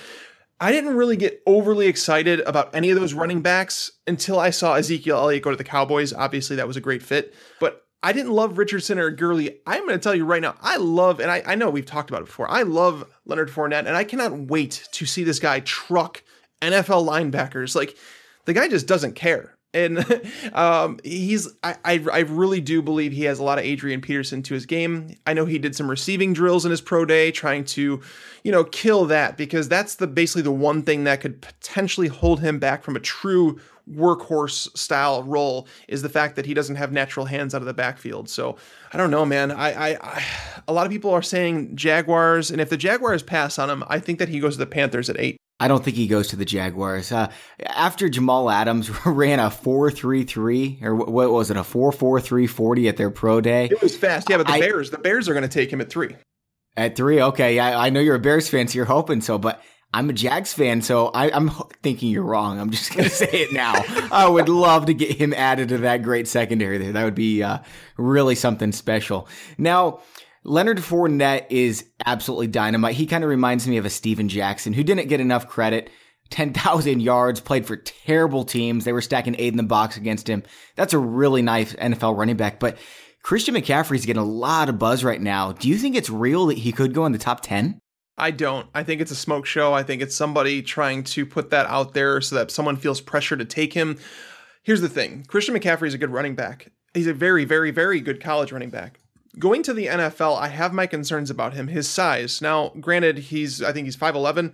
I 0.60 0.72
didn't 0.72 0.96
really 0.96 1.18
get 1.18 1.42
overly 1.48 1.88
excited 1.88 2.40
about 2.42 2.76
any 2.76 2.92
of 2.92 3.00
those 3.00 3.16
running 3.16 3.42
backs 3.42 3.92
until 4.06 4.40
I 4.40 4.52
saw 4.52 4.76
Ezekiel 4.76 5.18
Elliott 5.18 5.44
go 5.44 5.50
to 5.50 5.58
the 5.58 5.64
Cowboys. 5.64 6.14
Obviously, 6.14 6.56
that 6.56 6.68
was 6.68 6.78
a 6.78 6.82
great 6.82 7.02
fit, 7.02 7.34
but 7.60 7.84
I 8.04 8.14
didn't 8.14 8.32
love 8.32 8.60
Richardson 8.60 9.00
or 9.00 9.10
Gurley. 9.10 9.60
I'm 9.66 9.82
going 9.86 10.00
to 10.00 10.04
tell 10.04 10.16
you 10.16 10.26
right 10.26 10.42
now, 10.42 10.56
I 10.62 10.78
love, 10.78 11.20
and 11.20 11.32
I, 11.32 11.44
I 11.46 11.56
know 11.56 11.70
we've 11.70 11.86
talked 11.86 12.10
about 12.10 12.22
it 12.22 12.26
before, 12.26 12.50
I 12.50 12.62
love 12.62 13.08
Leonard 13.26 13.50
Fournette, 13.50 13.86
and 13.86 13.96
I 13.96 14.04
cannot 14.04 14.38
wait 14.38 14.88
to 14.94 15.06
see 15.06 15.24
this 15.24 15.40
guy 15.40 15.62
truck 15.62 16.24
NFL 16.62 17.08
linebackers. 17.08 17.76
Like, 17.76 17.98
the 18.46 18.54
guy 18.54 18.68
just 18.68 18.88
doesn't 18.88 19.14
care 19.14 19.57
and 19.78 20.22
um, 20.54 21.00
he's 21.04 21.48
I, 21.64 21.76
I, 21.86 22.06
I 22.12 22.20
really 22.20 22.62
do 22.62 22.82
believe 22.82 23.12
he 23.12 23.24
has 23.26 23.40
a 23.40 23.44
lot 23.44 23.60
of 23.60 23.66
Adrian 23.66 24.02
Peterson 24.02 24.42
to 24.44 24.54
his 24.54 24.66
game. 24.66 25.16
I 25.26 25.34
know 25.34 25.46
he 25.46 25.60
did 25.60 25.76
some 25.76 25.90
receiving 25.90 26.34
drills 26.34 26.66
in 26.66 26.72
his 26.72 26.82
pro 26.82 27.06
day, 27.06 27.32
trying 27.32 27.66
to, 27.66 28.02
you 28.44 28.52
know, 28.52 28.64
kill 28.64 29.06
that 29.06 29.38
because 29.38 29.70
that's 29.70 29.96
the 29.96 30.08
basically 30.08 30.42
the 30.42 30.52
one 30.52 30.84
thing 30.84 31.04
that 31.06 31.22
could 31.22 31.42
potentially 31.42 32.08
hold 32.08 32.40
him 32.40 32.60
back 32.60 32.84
from 32.84 32.96
a 32.96 33.00
true 33.00 33.60
workhorse 33.90 34.76
style 34.78 35.24
role 35.24 35.66
is 35.88 36.02
the 36.02 36.10
fact 36.10 36.36
that 36.36 36.46
he 36.46 36.54
doesn't 36.54 36.76
have 36.76 36.92
natural 36.92 37.26
hands 37.26 37.56
out 37.56 37.62
of 37.62 37.68
the 37.68 37.74
backfield. 37.74 38.30
So 38.30 38.58
I 38.92 38.98
don't 38.98 39.12
know, 39.12 39.26
man. 39.26 39.52
I, 39.52 39.92
I, 39.92 39.98
I 40.02 40.24
a 40.68 40.74
lot 40.74 40.86
of 40.86 40.92
people 40.92 41.12
are 41.12 41.22
saying 41.22 41.76
Jaguars, 41.76 42.52
and 42.52 42.60
if 42.60 42.70
the 42.70 42.78
Jaguars 42.78 43.24
pass 43.24 43.58
on 43.58 43.70
him, 43.70 43.84
I 43.88 44.00
think 44.00 44.20
that 44.20 44.30
he 44.30 44.40
goes 44.40 44.56
to 44.56 44.60
the 44.60 44.66
Panthers 44.66 45.10
at 45.10 45.20
eight. 45.20 45.38
I 45.60 45.68
don't 45.68 45.84
think 45.84 45.98
he 45.98 46.08
goes 46.08 46.28
to 46.30 46.36
the 46.36 46.46
Jaguars. 46.46 47.12
Uh, 47.12 47.32
after 47.66 48.10
Jamal 48.10 48.50
Adams 48.50 48.90
ran 49.06 49.40
a 49.40 49.50
4.33 49.50 50.84
or 50.84 50.96
what 50.96 51.32
was 51.32 51.50
it, 51.50 51.58
a 51.58 51.62
4.4340 51.62 52.90
at 52.90 52.98
their 52.98 53.10
pro 53.10 53.42
day. 53.42 53.66
It 53.66 53.82
was 53.82 53.96
fast. 53.96 54.30
Yeah, 54.30 54.38
but 54.38 54.48
the 54.48 54.54
I, 54.54 54.60
Bears, 54.60 54.92
the 54.92 55.00
Bears 55.00 55.28
are 55.28 55.34
going 55.34 55.44
to 55.44 55.50
take 55.50 55.72
him 55.72 55.82
at 55.82 55.90
three. 55.90 56.16
At 56.76 56.96
three, 56.96 57.22
okay. 57.22 57.58
I, 57.58 57.88
I 57.88 57.90
know 57.90 58.00
you're 58.00 58.16
a 58.16 58.20
Bears 58.20 58.50
fan, 58.50 58.68
so 58.68 58.76
you're 58.76 58.86
hoping 58.86 59.22
so, 59.22 59.40
but 59.40 59.62
I'm 59.94 60.10
a 60.10 60.14
Jags 60.14 60.54
fan, 60.54 60.82
so 60.82 61.08
I, 61.08 61.36
am 61.36 61.50
thinking 61.82 62.10
you're 62.10 62.24
wrong. 62.24 62.60
I'm 62.60 62.70
just 62.70 62.92
going 62.92 63.06
to 63.06 63.10
say 63.10 63.30
it 63.32 63.54
now. 63.54 63.74
I 64.12 64.28
would 64.28 64.50
love 64.50 64.88
to 64.88 64.94
get 64.94 65.12
him 65.12 65.34
added 65.34 65.70
to 65.70 65.80
that 65.80 66.04
great 66.04 66.28
secondary 66.28 66.78
there. 66.78 66.92
That 66.92 67.04
would 67.06 67.16
be 67.16 67.42
uh, 67.42 67.60
really 67.98 68.36
something 68.36 68.74
special. 68.74 69.28
Now, 69.58 70.02
Leonard 70.48 70.78
Fournette 70.78 71.46
is 71.50 71.86
absolutely 72.06 72.48
dynamite. 72.48 72.96
He 72.96 73.06
kind 73.06 73.26
of 73.26 73.30
reminds 73.30 73.68
me 73.68 73.76
of 73.76 73.86
a 73.86 73.90
Steven 73.90 74.30
Jackson 74.30 74.72
who 74.72 74.82
didn't 74.82 75.10
get 75.10 75.20
enough 75.20 75.50
credit. 75.50 75.90
10,000 76.30 77.02
yards, 77.02 77.42
played 77.42 77.66
for 77.66 77.76
terrible 77.76 78.46
teams. 78.46 78.86
They 78.86 78.94
were 78.94 79.02
stacking 79.02 79.36
eight 79.38 79.54
in 79.54 79.58
the 79.58 79.64
box 79.64 79.98
against 79.98 80.30
him. 80.30 80.44
That's 80.76 80.94
a 80.94 81.00
really 81.00 81.42
nice 81.42 81.74
NFL 81.74 82.18
running 82.18 82.38
back. 82.38 82.62
But 82.62 82.78
Christian 83.24 83.56
McCaffrey's 83.56 84.06
getting 84.06 84.22
a 84.22 84.26
lot 84.26 84.70
of 84.70 84.80
buzz 84.80 85.04
right 85.04 85.22
now. 85.22 85.52
Do 85.52 85.68
you 85.68 85.78
think 85.78 85.96
it's 85.96 86.10
real 86.10 86.46
that 86.48 86.58
he 86.58 86.72
could 86.72 86.94
go 86.94 87.06
in 87.06 87.12
the 87.12 87.18
top 87.18 87.42
10? 87.42 87.80
I 88.18 88.32
don't. 88.32 88.68
I 88.74 88.84
think 88.84 89.02
it's 89.02 89.12
a 89.12 89.16
smoke 89.16 89.46
show. 89.46 89.74
I 89.74 89.84
think 89.84 90.02
it's 90.02 90.16
somebody 90.16 90.62
trying 90.62 91.04
to 91.06 91.26
put 91.26 91.50
that 91.50 91.66
out 91.68 91.94
there 91.94 92.22
so 92.22 92.36
that 92.36 92.52
someone 92.52 92.78
feels 92.78 93.02
pressure 93.02 93.36
to 93.36 93.46
take 93.46 93.74
him. 93.74 94.00
Here's 94.64 94.82
the 94.82 94.90
thing 94.90 95.26
Christian 95.28 95.56
McCaffrey 95.56 95.88
is 95.88 95.94
a 95.94 95.98
good 95.98 96.12
running 96.12 96.36
back. 96.36 96.72
He's 96.94 97.08
a 97.08 97.14
very, 97.14 97.44
very, 97.44 97.72
very 97.72 98.00
good 98.00 98.22
college 98.22 98.54
running 98.54 98.70
back. 98.70 99.00
Going 99.40 99.64
to 99.64 99.74
the 99.74 99.88
NFL, 99.88 100.38
I 100.38 100.48
have 100.48 100.74
my 100.74 100.88
concerns 100.88 101.30
about 101.30 101.54
him, 101.54 101.68
his 101.68 101.88
size. 101.88 102.42
Now, 102.42 102.72
granted, 102.80 103.18
he's, 103.18 103.62
I 103.62 103.72
think 103.72 103.86
he's 103.86 103.98
5'11, 103.98 104.54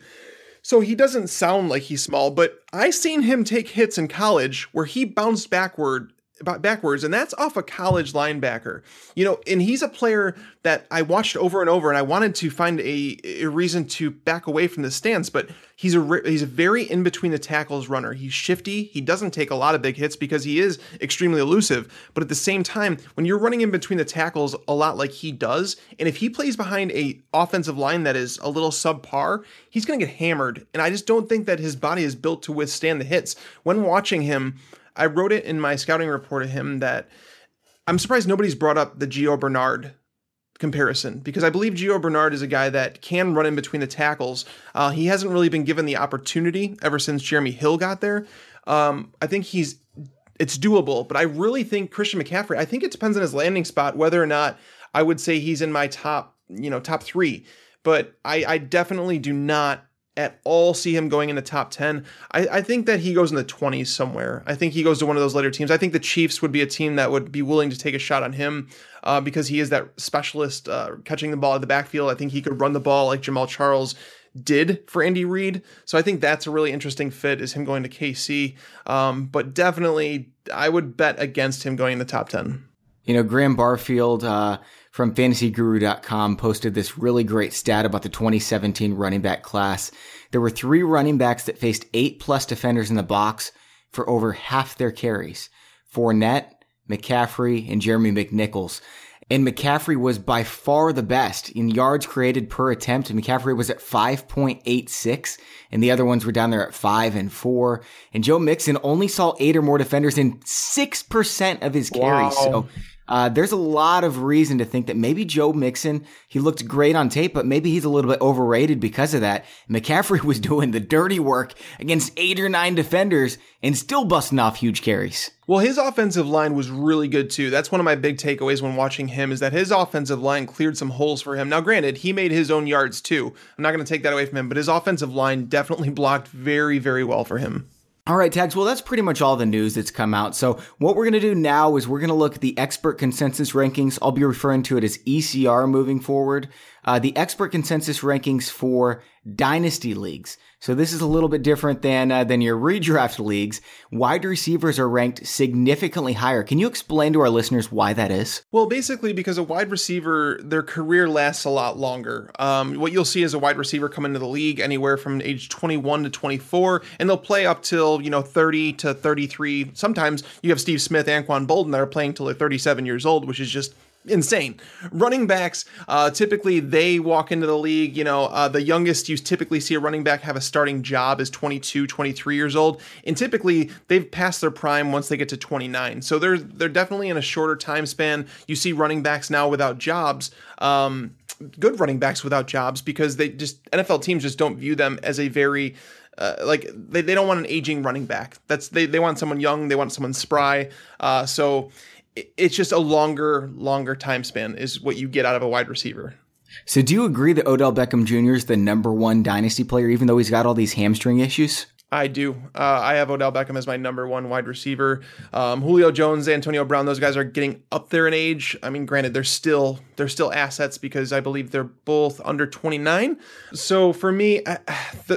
so 0.61 0.79
he 0.79 0.95
doesn't 0.95 1.27
sound 1.27 1.69
like 1.69 1.83
he's 1.83 2.01
small, 2.01 2.31
but 2.31 2.63
I 2.71 2.89
seen 2.89 3.23
him 3.23 3.43
take 3.43 3.69
hits 3.69 3.97
in 3.97 4.07
college 4.07 4.69
where 4.71 4.85
he 4.85 5.03
bounced 5.03 5.49
backward 5.49 6.12
backwards, 6.43 7.03
and 7.03 7.13
that's 7.13 7.33
off 7.35 7.57
a 7.57 7.63
college 7.63 8.13
linebacker. 8.13 8.81
You 9.15 9.25
know, 9.25 9.39
and 9.47 9.61
he's 9.61 9.81
a 9.81 9.87
player 9.87 10.35
that 10.63 10.85
I 10.89 11.01
watched 11.01 11.35
over 11.35 11.61
and 11.61 11.69
over, 11.69 11.89
and 11.89 11.97
I 11.97 12.01
wanted 12.01 12.35
to 12.35 12.49
find 12.49 12.79
a, 12.79 13.17
a 13.23 13.45
reason 13.47 13.85
to 13.85 14.11
back 14.11 14.47
away 14.47 14.67
from 14.67 14.83
the 14.83 14.91
stance, 14.91 15.29
but 15.29 15.49
he's 15.75 15.95
a 15.95 16.21
he's 16.25 16.41
a 16.41 16.47
very 16.47 16.83
in 16.83 17.03
between 17.03 17.31
the 17.31 17.39
tackles 17.39 17.87
runner. 17.89 18.13
He's 18.13 18.33
shifty. 18.33 18.83
He 18.83 19.01
doesn't 19.01 19.31
take 19.31 19.51
a 19.51 19.55
lot 19.55 19.75
of 19.75 19.81
big 19.81 19.97
hits 19.97 20.15
because 20.15 20.43
he 20.43 20.59
is 20.59 20.79
extremely 21.01 21.41
elusive. 21.41 21.91
But 22.13 22.23
at 22.23 22.29
the 22.29 22.35
same 22.35 22.63
time, 22.63 22.97
when 23.15 23.25
you're 23.25 23.37
running 23.37 23.61
in 23.61 23.71
between 23.71 23.97
the 23.97 24.05
tackles 24.05 24.55
a 24.67 24.73
lot 24.73 24.97
like 24.97 25.11
he 25.11 25.31
does, 25.31 25.77
and 25.99 26.07
if 26.07 26.17
he 26.17 26.29
plays 26.29 26.55
behind 26.55 26.91
a 26.91 27.19
offensive 27.33 27.77
line 27.77 28.03
that 28.03 28.15
is 28.15 28.37
a 28.39 28.49
little 28.49 28.71
subpar, 28.71 29.43
he's 29.69 29.85
going 29.85 29.99
to 29.99 30.05
get 30.05 30.15
hammered. 30.15 30.65
And 30.73 30.81
I 30.81 30.89
just 30.89 31.05
don't 31.05 31.27
think 31.27 31.45
that 31.45 31.59
his 31.59 31.75
body 31.75 32.03
is 32.03 32.15
built 32.15 32.43
to 32.43 32.51
withstand 32.51 33.01
the 33.01 33.05
hits. 33.05 33.35
When 33.63 33.83
watching 33.83 34.21
him 34.21 34.59
I 34.95 35.07
wrote 35.07 35.31
it 35.31 35.45
in 35.45 35.59
my 35.59 35.75
scouting 35.75 36.07
report 36.07 36.43
of 36.43 36.49
him 36.49 36.79
that 36.79 37.09
I'm 37.87 37.99
surprised 37.99 38.27
nobody's 38.27 38.55
brought 38.55 38.77
up 38.77 38.99
the 38.99 39.07
Gio 39.07 39.39
Bernard 39.39 39.93
comparison 40.59 41.19
because 41.19 41.43
I 41.43 41.49
believe 41.49 41.73
Gio 41.73 42.01
Bernard 42.01 42.33
is 42.33 42.41
a 42.41 42.47
guy 42.47 42.69
that 42.69 43.01
can 43.01 43.33
run 43.33 43.45
in 43.45 43.55
between 43.55 43.79
the 43.81 43.87
tackles. 43.87 44.45
Uh, 44.73 44.91
he 44.91 45.07
hasn't 45.07 45.31
really 45.31 45.49
been 45.49 45.63
given 45.63 45.85
the 45.85 45.97
opportunity 45.97 46.77
ever 46.81 46.99
since 46.99 47.21
Jeremy 47.21 47.51
Hill 47.51 47.77
got 47.77 48.01
there. 48.01 48.25
Um, 48.65 49.13
I 49.21 49.27
think 49.27 49.45
he's 49.45 49.77
it's 50.39 50.57
doable, 50.57 51.07
but 51.07 51.17
I 51.17 51.23
really 51.23 51.63
think 51.63 51.91
Christian 51.91 52.21
McCaffrey. 52.21 52.57
I 52.57 52.65
think 52.65 52.83
it 52.83 52.91
depends 52.91 53.17
on 53.17 53.21
his 53.21 53.33
landing 53.33 53.65
spot 53.65 53.97
whether 53.97 54.21
or 54.21 54.25
not 54.25 54.57
I 54.93 55.03
would 55.03 55.19
say 55.19 55.39
he's 55.39 55.61
in 55.61 55.71
my 55.71 55.87
top 55.87 56.37
you 56.49 56.69
know 56.69 56.79
top 56.79 57.03
three. 57.03 57.45
But 57.83 58.17
I, 58.23 58.45
I 58.45 58.57
definitely 58.59 59.19
do 59.19 59.33
not 59.33 59.85
at 60.15 60.39
all 60.43 60.73
see 60.73 60.95
him 60.95 61.09
going 61.09 61.29
in 61.29 61.35
the 61.35 61.41
top 61.41 61.71
10. 61.71 62.05
I, 62.31 62.47
I, 62.47 62.61
think 62.61 62.85
that 62.85 62.99
he 62.99 63.13
goes 63.13 63.31
in 63.31 63.35
the 63.35 63.43
20s 63.43 63.87
somewhere. 63.87 64.43
I 64.45 64.53
think 64.53 64.73
he 64.73 64.83
goes 64.83 64.99
to 64.99 65.05
one 65.05 65.15
of 65.15 65.21
those 65.21 65.33
later 65.33 65.49
teams. 65.49 65.71
I 65.71 65.77
think 65.77 65.91
the 65.91 65.99
Chiefs 65.99 66.41
would 66.41 66.51
be 66.51 66.61
a 66.61 66.67
team 66.67 66.97
that 66.97 67.11
would 67.11 67.31
be 67.31 67.41
willing 67.41 67.71
to 67.71 67.77
take 67.77 67.95
a 67.95 67.99
shot 67.99 68.21
on 68.21 68.33
him 68.33 68.69
uh, 69.03 69.21
because 69.21 69.47
he 69.47 69.59
is 69.59 69.69
that 69.69 69.89
specialist 69.97 70.69
uh, 70.69 70.91
catching 71.03 71.31
the 71.31 71.37
ball 71.37 71.55
at 71.55 71.61
the 71.61 71.67
backfield. 71.67 72.11
I 72.11 72.15
think 72.15 72.31
he 72.31 72.41
could 72.41 72.61
run 72.61 72.73
the 72.73 72.79
ball 72.79 73.07
like 73.07 73.21
Jamaal 73.21 73.47
Charles 73.47 73.95
did 74.41 74.83
for 74.87 75.03
Andy 75.03 75.25
Reid. 75.25 75.61
So 75.85 75.97
I 75.97 76.01
think 76.01 76.21
that's 76.21 76.47
a 76.47 76.51
really 76.51 76.71
interesting 76.71 77.11
fit 77.11 77.41
is 77.41 77.53
him 77.53 77.65
going 77.65 77.83
to 77.83 77.89
KC. 77.89 78.55
Um, 78.85 79.25
but 79.25 79.53
definitely, 79.53 80.29
I 80.53 80.69
would 80.69 80.95
bet 80.95 81.19
against 81.19 81.63
him 81.63 81.75
going 81.75 81.93
in 81.93 81.99
the 81.99 82.05
top 82.05 82.29
10. 82.29 82.63
You 83.05 83.15
know, 83.15 83.23
Graham 83.23 83.55
Barfield, 83.55 84.23
uh, 84.23 84.59
from 84.93 85.15
fantasyguru.com 85.15 86.37
posted 86.37 86.75
this 86.75 86.99
really 86.99 87.23
great 87.23 87.51
stat 87.51 87.83
about 87.83 88.03
the 88.03 88.09
2017 88.09 88.93
running 88.93 89.21
back 89.21 89.41
class. 89.41 89.89
There 90.29 90.39
were 90.39 90.51
three 90.51 90.83
running 90.83 91.17
backs 91.17 91.45
that 91.45 91.57
faced 91.57 91.87
eight 91.95 92.19
plus 92.19 92.45
defenders 92.45 92.91
in 92.91 92.95
the 92.95 93.01
box 93.01 93.51
for 93.89 94.07
over 94.07 94.33
half 94.33 94.77
their 94.77 94.91
carries. 94.91 95.49
Fournette, 95.91 96.51
McCaffrey, 96.87 97.71
and 97.71 97.81
Jeremy 97.81 98.11
McNichols. 98.11 98.81
And 99.31 99.47
McCaffrey 99.47 99.99
was 99.99 100.19
by 100.19 100.43
far 100.43 100.93
the 100.93 101.01
best 101.01 101.49
in 101.49 101.69
yards 101.69 102.05
created 102.05 102.51
per 102.51 102.69
attempt. 102.69 103.11
McCaffrey 103.11 103.57
was 103.57 103.71
at 103.71 103.79
5.86, 103.79 105.39
and 105.71 105.81
the 105.81 105.89
other 105.89 106.05
ones 106.05 106.23
were 106.23 106.31
down 106.31 106.51
there 106.51 106.67
at 106.67 106.75
5 106.75 107.15
and 107.15 107.31
4. 107.33 107.83
And 108.13 108.23
Joe 108.23 108.37
Mixon 108.37 108.77
only 108.83 109.07
saw 109.07 109.33
eight 109.39 109.57
or 109.57 109.63
more 109.63 109.79
defenders 109.79 110.19
in 110.19 110.37
6% 110.41 111.61
of 111.63 111.73
his 111.73 111.89
carries. 111.89 112.35
Wow. 112.35 112.43
So 112.43 112.69
uh, 113.07 113.29
there's 113.29 113.51
a 113.51 113.57
lot 113.57 114.03
of 114.03 114.23
reason 114.23 114.57
to 114.57 114.65
think 114.65 114.87
that 114.87 114.97
maybe 114.97 115.25
Joe 115.25 115.53
Mixon, 115.53 116.05
he 116.27 116.39
looked 116.39 116.67
great 116.67 116.95
on 116.95 117.09
tape, 117.09 117.33
but 117.33 117.45
maybe 117.45 117.71
he's 117.71 117.83
a 117.83 117.89
little 117.89 118.09
bit 118.09 118.21
overrated 118.21 118.79
because 118.79 119.13
of 119.13 119.21
that. 119.21 119.45
McCaffrey 119.69 120.21
was 120.23 120.39
doing 120.39 120.71
the 120.71 120.79
dirty 120.79 121.19
work 121.19 121.53
against 121.79 122.13
eight 122.17 122.39
or 122.39 122.49
nine 122.49 122.75
defenders 122.75 123.37
and 123.61 123.77
still 123.77 124.05
busting 124.05 124.39
off 124.39 124.57
huge 124.57 124.81
carries. 124.81 125.31
Well, 125.45 125.59
his 125.59 125.77
offensive 125.77 126.27
line 126.27 126.55
was 126.55 126.69
really 126.69 127.09
good 127.09 127.29
too. 127.29 127.49
That's 127.49 127.71
one 127.71 127.81
of 127.81 127.85
my 127.85 127.95
big 127.95 128.17
takeaways 128.17 128.61
when 128.61 128.77
watching 128.77 129.09
him 129.09 129.31
is 129.31 129.41
that 129.41 129.51
his 129.51 129.71
offensive 129.71 130.21
line 130.21 130.45
cleared 130.45 130.77
some 130.77 130.91
holes 130.91 131.21
for 131.21 131.35
him. 131.35 131.49
Now, 131.49 131.59
granted, 131.59 131.97
he 131.97 132.13
made 132.13 132.31
his 132.31 132.49
own 132.49 132.67
yards 132.67 133.01
too. 133.01 133.33
I'm 133.57 133.61
not 133.61 133.71
going 133.71 133.83
to 133.83 133.89
take 133.89 134.03
that 134.03 134.13
away 134.13 134.25
from 134.25 134.37
him, 134.37 134.47
but 134.47 134.57
his 134.57 134.69
offensive 134.69 135.13
line 135.13 135.45
definitely 135.45 135.89
blocked 135.91 136.29
very, 136.29 136.79
very 136.79 137.03
well 137.03 137.25
for 137.25 137.39
him. 137.39 137.69
All 138.05 138.17
right, 138.17 138.33
Tags. 138.33 138.53
Well, 138.53 138.65
that's 138.65 138.81
pretty 138.81 139.01
much 139.01 139.21
all 139.21 139.37
the 139.37 139.45
news 139.45 139.75
that's 139.75 139.89
come 139.89 140.13
out. 140.13 140.35
So, 140.35 140.59
what 140.77 140.97
we're 140.97 141.05
going 141.05 141.13
to 141.13 141.21
do 141.21 141.33
now 141.33 141.77
is 141.77 141.87
we're 141.87 142.01
going 142.01 142.09
to 142.09 142.13
look 142.13 142.35
at 142.35 142.41
the 142.41 142.57
expert 142.57 142.95
consensus 142.95 143.53
rankings. 143.53 143.97
I'll 144.01 144.11
be 144.11 144.25
referring 144.25 144.63
to 144.63 144.77
it 144.77 144.83
as 144.83 144.97
ECR 144.99 145.69
moving 145.69 146.01
forward. 146.01 146.49
Uh, 146.85 146.99
the 146.99 147.15
expert 147.15 147.51
consensus 147.51 148.01
rankings 148.01 148.49
for 148.49 149.01
dynasty 149.35 149.93
leagues. 149.93 150.37
So 150.59 150.73
this 150.73 150.93
is 150.93 151.01
a 151.01 151.05
little 151.05 151.27
bit 151.27 151.43
different 151.43 151.81
than 151.81 152.11
uh, 152.11 152.23
than 152.23 152.39
your 152.39 152.57
redraft 152.57 153.19
leagues. 153.19 153.59
Wide 153.91 154.23
receivers 154.23 154.79
are 154.79 154.87
ranked 154.87 155.27
significantly 155.27 156.13
higher. 156.13 156.41
Can 156.43 156.57
you 156.57 156.67
explain 156.67 157.11
to 157.13 157.21
our 157.21 157.29
listeners 157.29 157.69
why 157.71 157.91
that 157.93 158.11
is? 158.11 158.43
Well, 158.51 158.65
basically 158.65 159.11
because 159.11 159.37
a 159.37 159.43
wide 159.43 159.71
receiver, 159.71 160.39
their 160.41 160.63
career 160.63 161.09
lasts 161.09 161.43
a 161.43 161.49
lot 161.49 161.77
longer. 161.77 162.31
Um, 162.39 162.79
what 162.79 162.93
you'll 162.93 163.03
see 163.03 163.23
is 163.23 163.33
a 163.33 163.39
wide 163.39 163.57
receiver 163.57 163.89
come 163.89 164.05
into 164.05 164.19
the 164.19 164.27
league 164.27 164.59
anywhere 164.59 164.95
from 164.95 165.21
age 165.21 165.49
21 165.49 166.03
to 166.03 166.09
24, 166.09 166.81
and 166.99 167.09
they'll 167.09 167.17
play 167.17 167.45
up 167.45 167.61
till 167.61 168.01
you 168.01 168.09
know 168.09 168.21
30 168.21 168.73
to 168.73 168.93
33. 168.93 169.71
Sometimes 169.73 170.23
you 170.41 170.49
have 170.49 170.61
Steve 170.61 170.81
Smith, 170.81 171.07
Anquan 171.07 171.45
Boldin 171.45 171.71
that 171.71 171.81
are 171.81 171.85
playing 171.85 172.13
till 172.13 172.25
they're 172.25 172.35
37 172.35 172.85
years 172.85 173.05
old, 173.05 173.27
which 173.27 173.41
is 173.41 173.49
just 173.49 173.73
insane. 174.05 174.59
Running 174.91 175.27
backs, 175.27 175.65
uh, 175.87 176.09
typically 176.09 176.59
they 176.59 176.99
walk 176.99 177.31
into 177.31 177.47
the 177.47 177.57
league. 177.57 177.95
You 177.95 178.03
know, 178.03 178.25
uh, 178.25 178.47
the 178.47 178.61
youngest 178.61 179.09
you 179.09 179.17
typically 179.17 179.59
see 179.59 179.75
a 179.75 179.79
running 179.79 180.03
back 180.03 180.21
have 180.21 180.35
a 180.35 180.41
starting 180.41 180.83
job 180.83 181.21
is 181.21 181.29
22, 181.29 181.87
23 181.87 182.35
years 182.35 182.55
old, 182.55 182.81
and 183.05 183.15
typically 183.15 183.71
they've 183.87 184.09
passed 184.09 184.41
their 184.41 184.51
prime 184.51 184.91
once 184.91 185.09
they 185.09 185.17
get 185.17 185.29
to 185.29 185.37
29. 185.37 186.01
So 186.01 186.19
they're 186.19 186.37
they're 186.37 186.69
definitely 186.69 187.09
in 187.09 187.17
a 187.17 187.21
shorter 187.21 187.55
time 187.55 187.85
span. 187.85 188.27
You 188.47 188.55
see 188.55 188.73
running 188.73 189.03
backs 189.03 189.29
now 189.29 189.47
without 189.47 189.77
jobs. 189.77 190.31
Um, 190.59 191.15
good 191.59 191.79
running 191.79 191.99
backs 191.99 192.23
without 192.23 192.47
jobs 192.47 192.81
because 192.81 193.17
they 193.17 193.29
just 193.29 193.63
NFL 193.71 194.01
teams 194.01 194.23
just 194.23 194.37
don't 194.37 194.57
view 194.57 194.75
them 194.75 194.99
as 195.03 195.19
a 195.19 195.27
very 195.27 195.75
uh, 196.17 196.35
like 196.43 196.69
they, 196.73 197.01
they 197.01 197.15
don't 197.15 197.27
want 197.27 197.39
an 197.39 197.47
aging 197.47 197.81
running 197.81 198.05
back. 198.05 198.37
That's 198.47 198.67
they, 198.67 198.85
they 198.85 198.99
want 198.99 199.17
someone 199.17 199.39
young, 199.39 199.67
they 199.67 199.75
want 199.75 199.91
someone 199.91 200.13
spry. 200.13 200.69
Uh, 200.99 201.25
so 201.25 201.71
it's 202.15 202.55
just 202.55 202.71
a 202.71 202.77
longer, 202.77 203.49
longer 203.55 203.95
time 203.95 204.23
span 204.23 204.55
is 204.55 204.81
what 204.81 204.97
you 204.97 205.07
get 205.07 205.25
out 205.25 205.35
of 205.35 205.41
a 205.41 205.47
wide 205.47 205.69
receiver. 205.69 206.15
So, 206.65 206.81
do 206.81 206.93
you 206.93 207.05
agree 207.05 207.33
that 207.33 207.47
Odell 207.47 207.73
Beckham 207.73 208.05
Jr. 208.05 208.33
is 208.33 208.45
the 208.45 208.57
number 208.57 208.93
one 208.93 209.23
dynasty 209.23 209.63
player, 209.63 209.89
even 209.89 210.05
though 210.07 210.19
he's 210.19 210.29
got 210.29 210.45
all 210.45 210.53
these 210.53 210.73
hamstring 210.73 211.19
issues? 211.19 211.65
I 211.93 212.07
do. 212.07 212.33
Uh, 212.55 212.79
I 212.81 212.95
have 212.95 213.11
Odell 213.11 213.31
Beckham 213.31 213.55
as 213.55 213.67
my 213.67 213.77
number 213.77 214.07
one 214.07 214.27
wide 214.27 214.47
receiver. 214.47 215.01
Um, 215.31 215.61
Julio 215.61 215.91
Jones, 215.91 216.27
Antonio 216.27 216.65
Brown, 216.65 216.87
those 216.87 216.99
guys 216.99 217.15
are 217.15 217.23
getting 217.23 217.61
up 217.71 217.89
there 217.89 218.07
in 218.07 218.15
age. 218.15 218.57
I 218.63 218.71
mean, 218.71 218.87
granted, 218.87 219.13
they're 219.13 219.23
still 219.23 219.79
they're 219.95 220.09
still 220.09 220.33
assets 220.33 220.79
because 220.79 221.13
I 221.13 221.19
believe 221.19 221.51
they're 221.51 221.63
both 221.63 222.19
under 222.25 222.47
29. 222.47 223.19
So 223.53 223.93
for 223.93 224.11
me, 224.11 224.41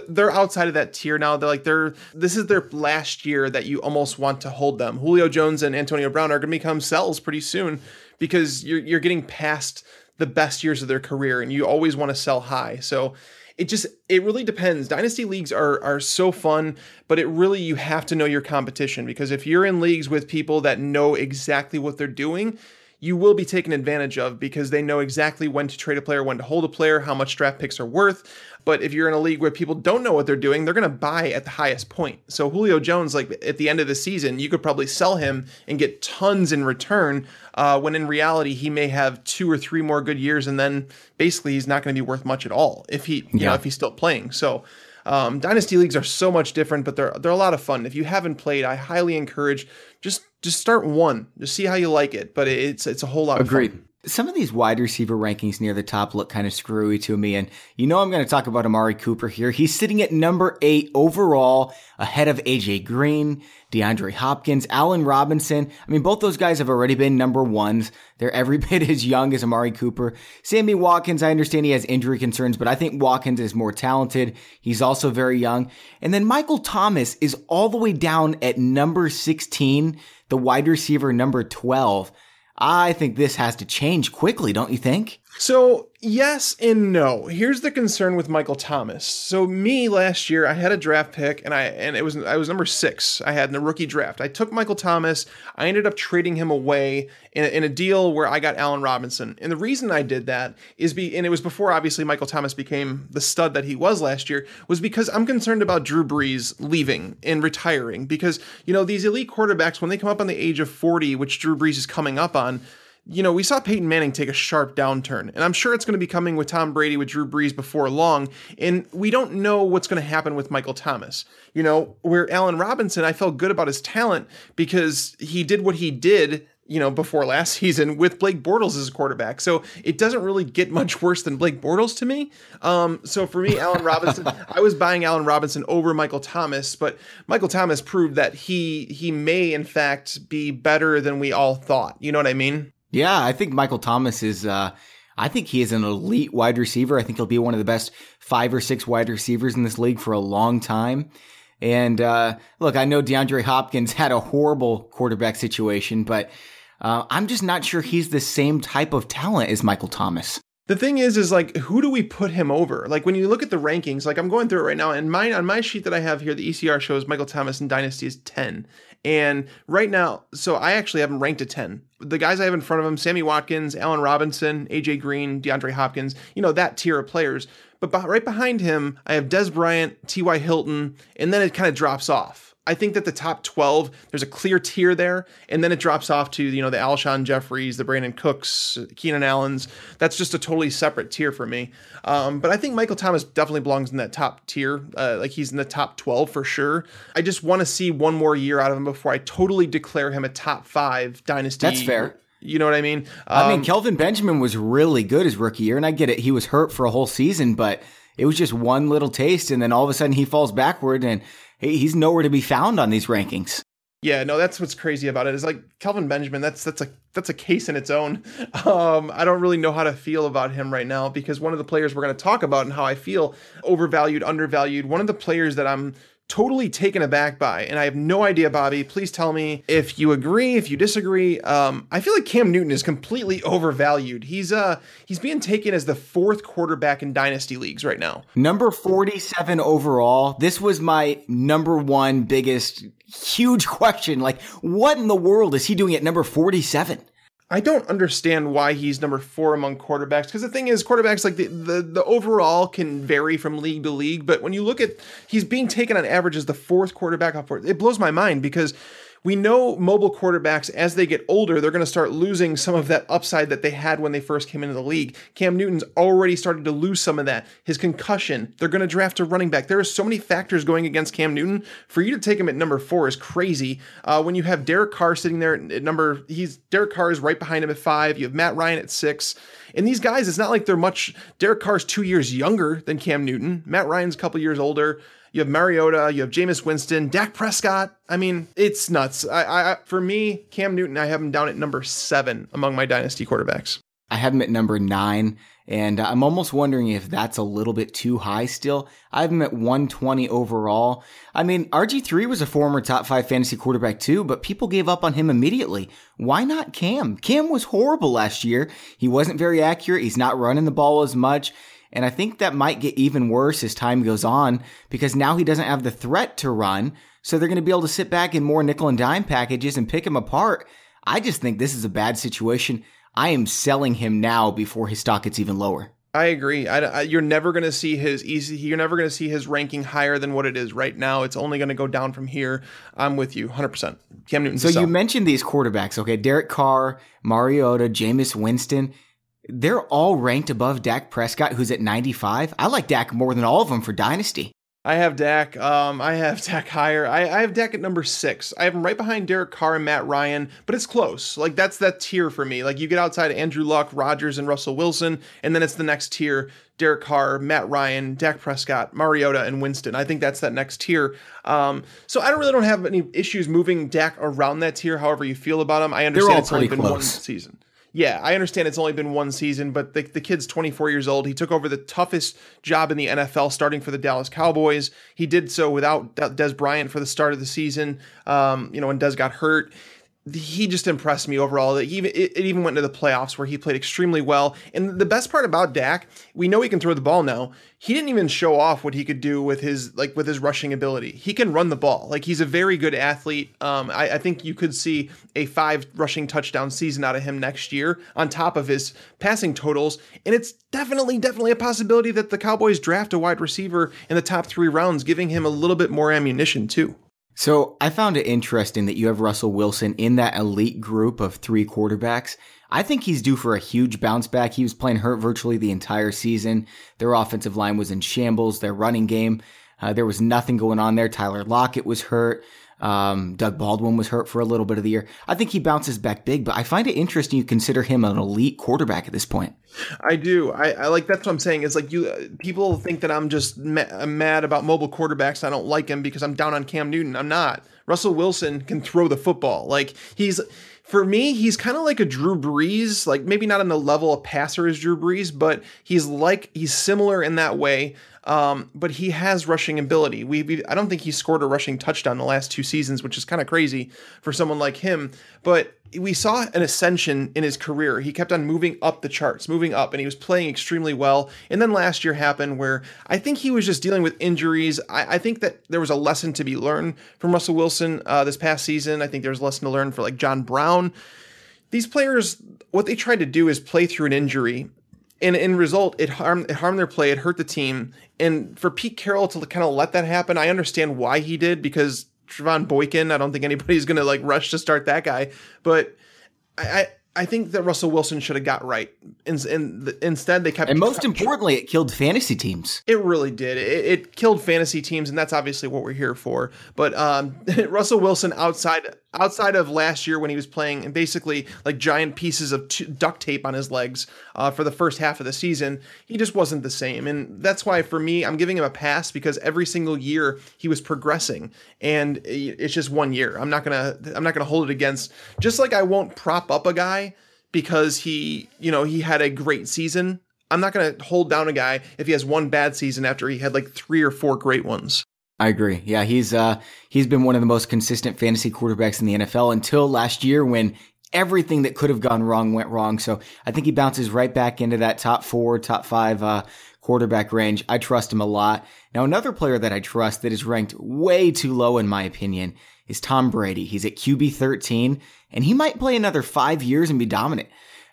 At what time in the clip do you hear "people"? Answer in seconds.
20.28-20.60, 29.50-29.76, 304.42-304.68, 432.38-432.76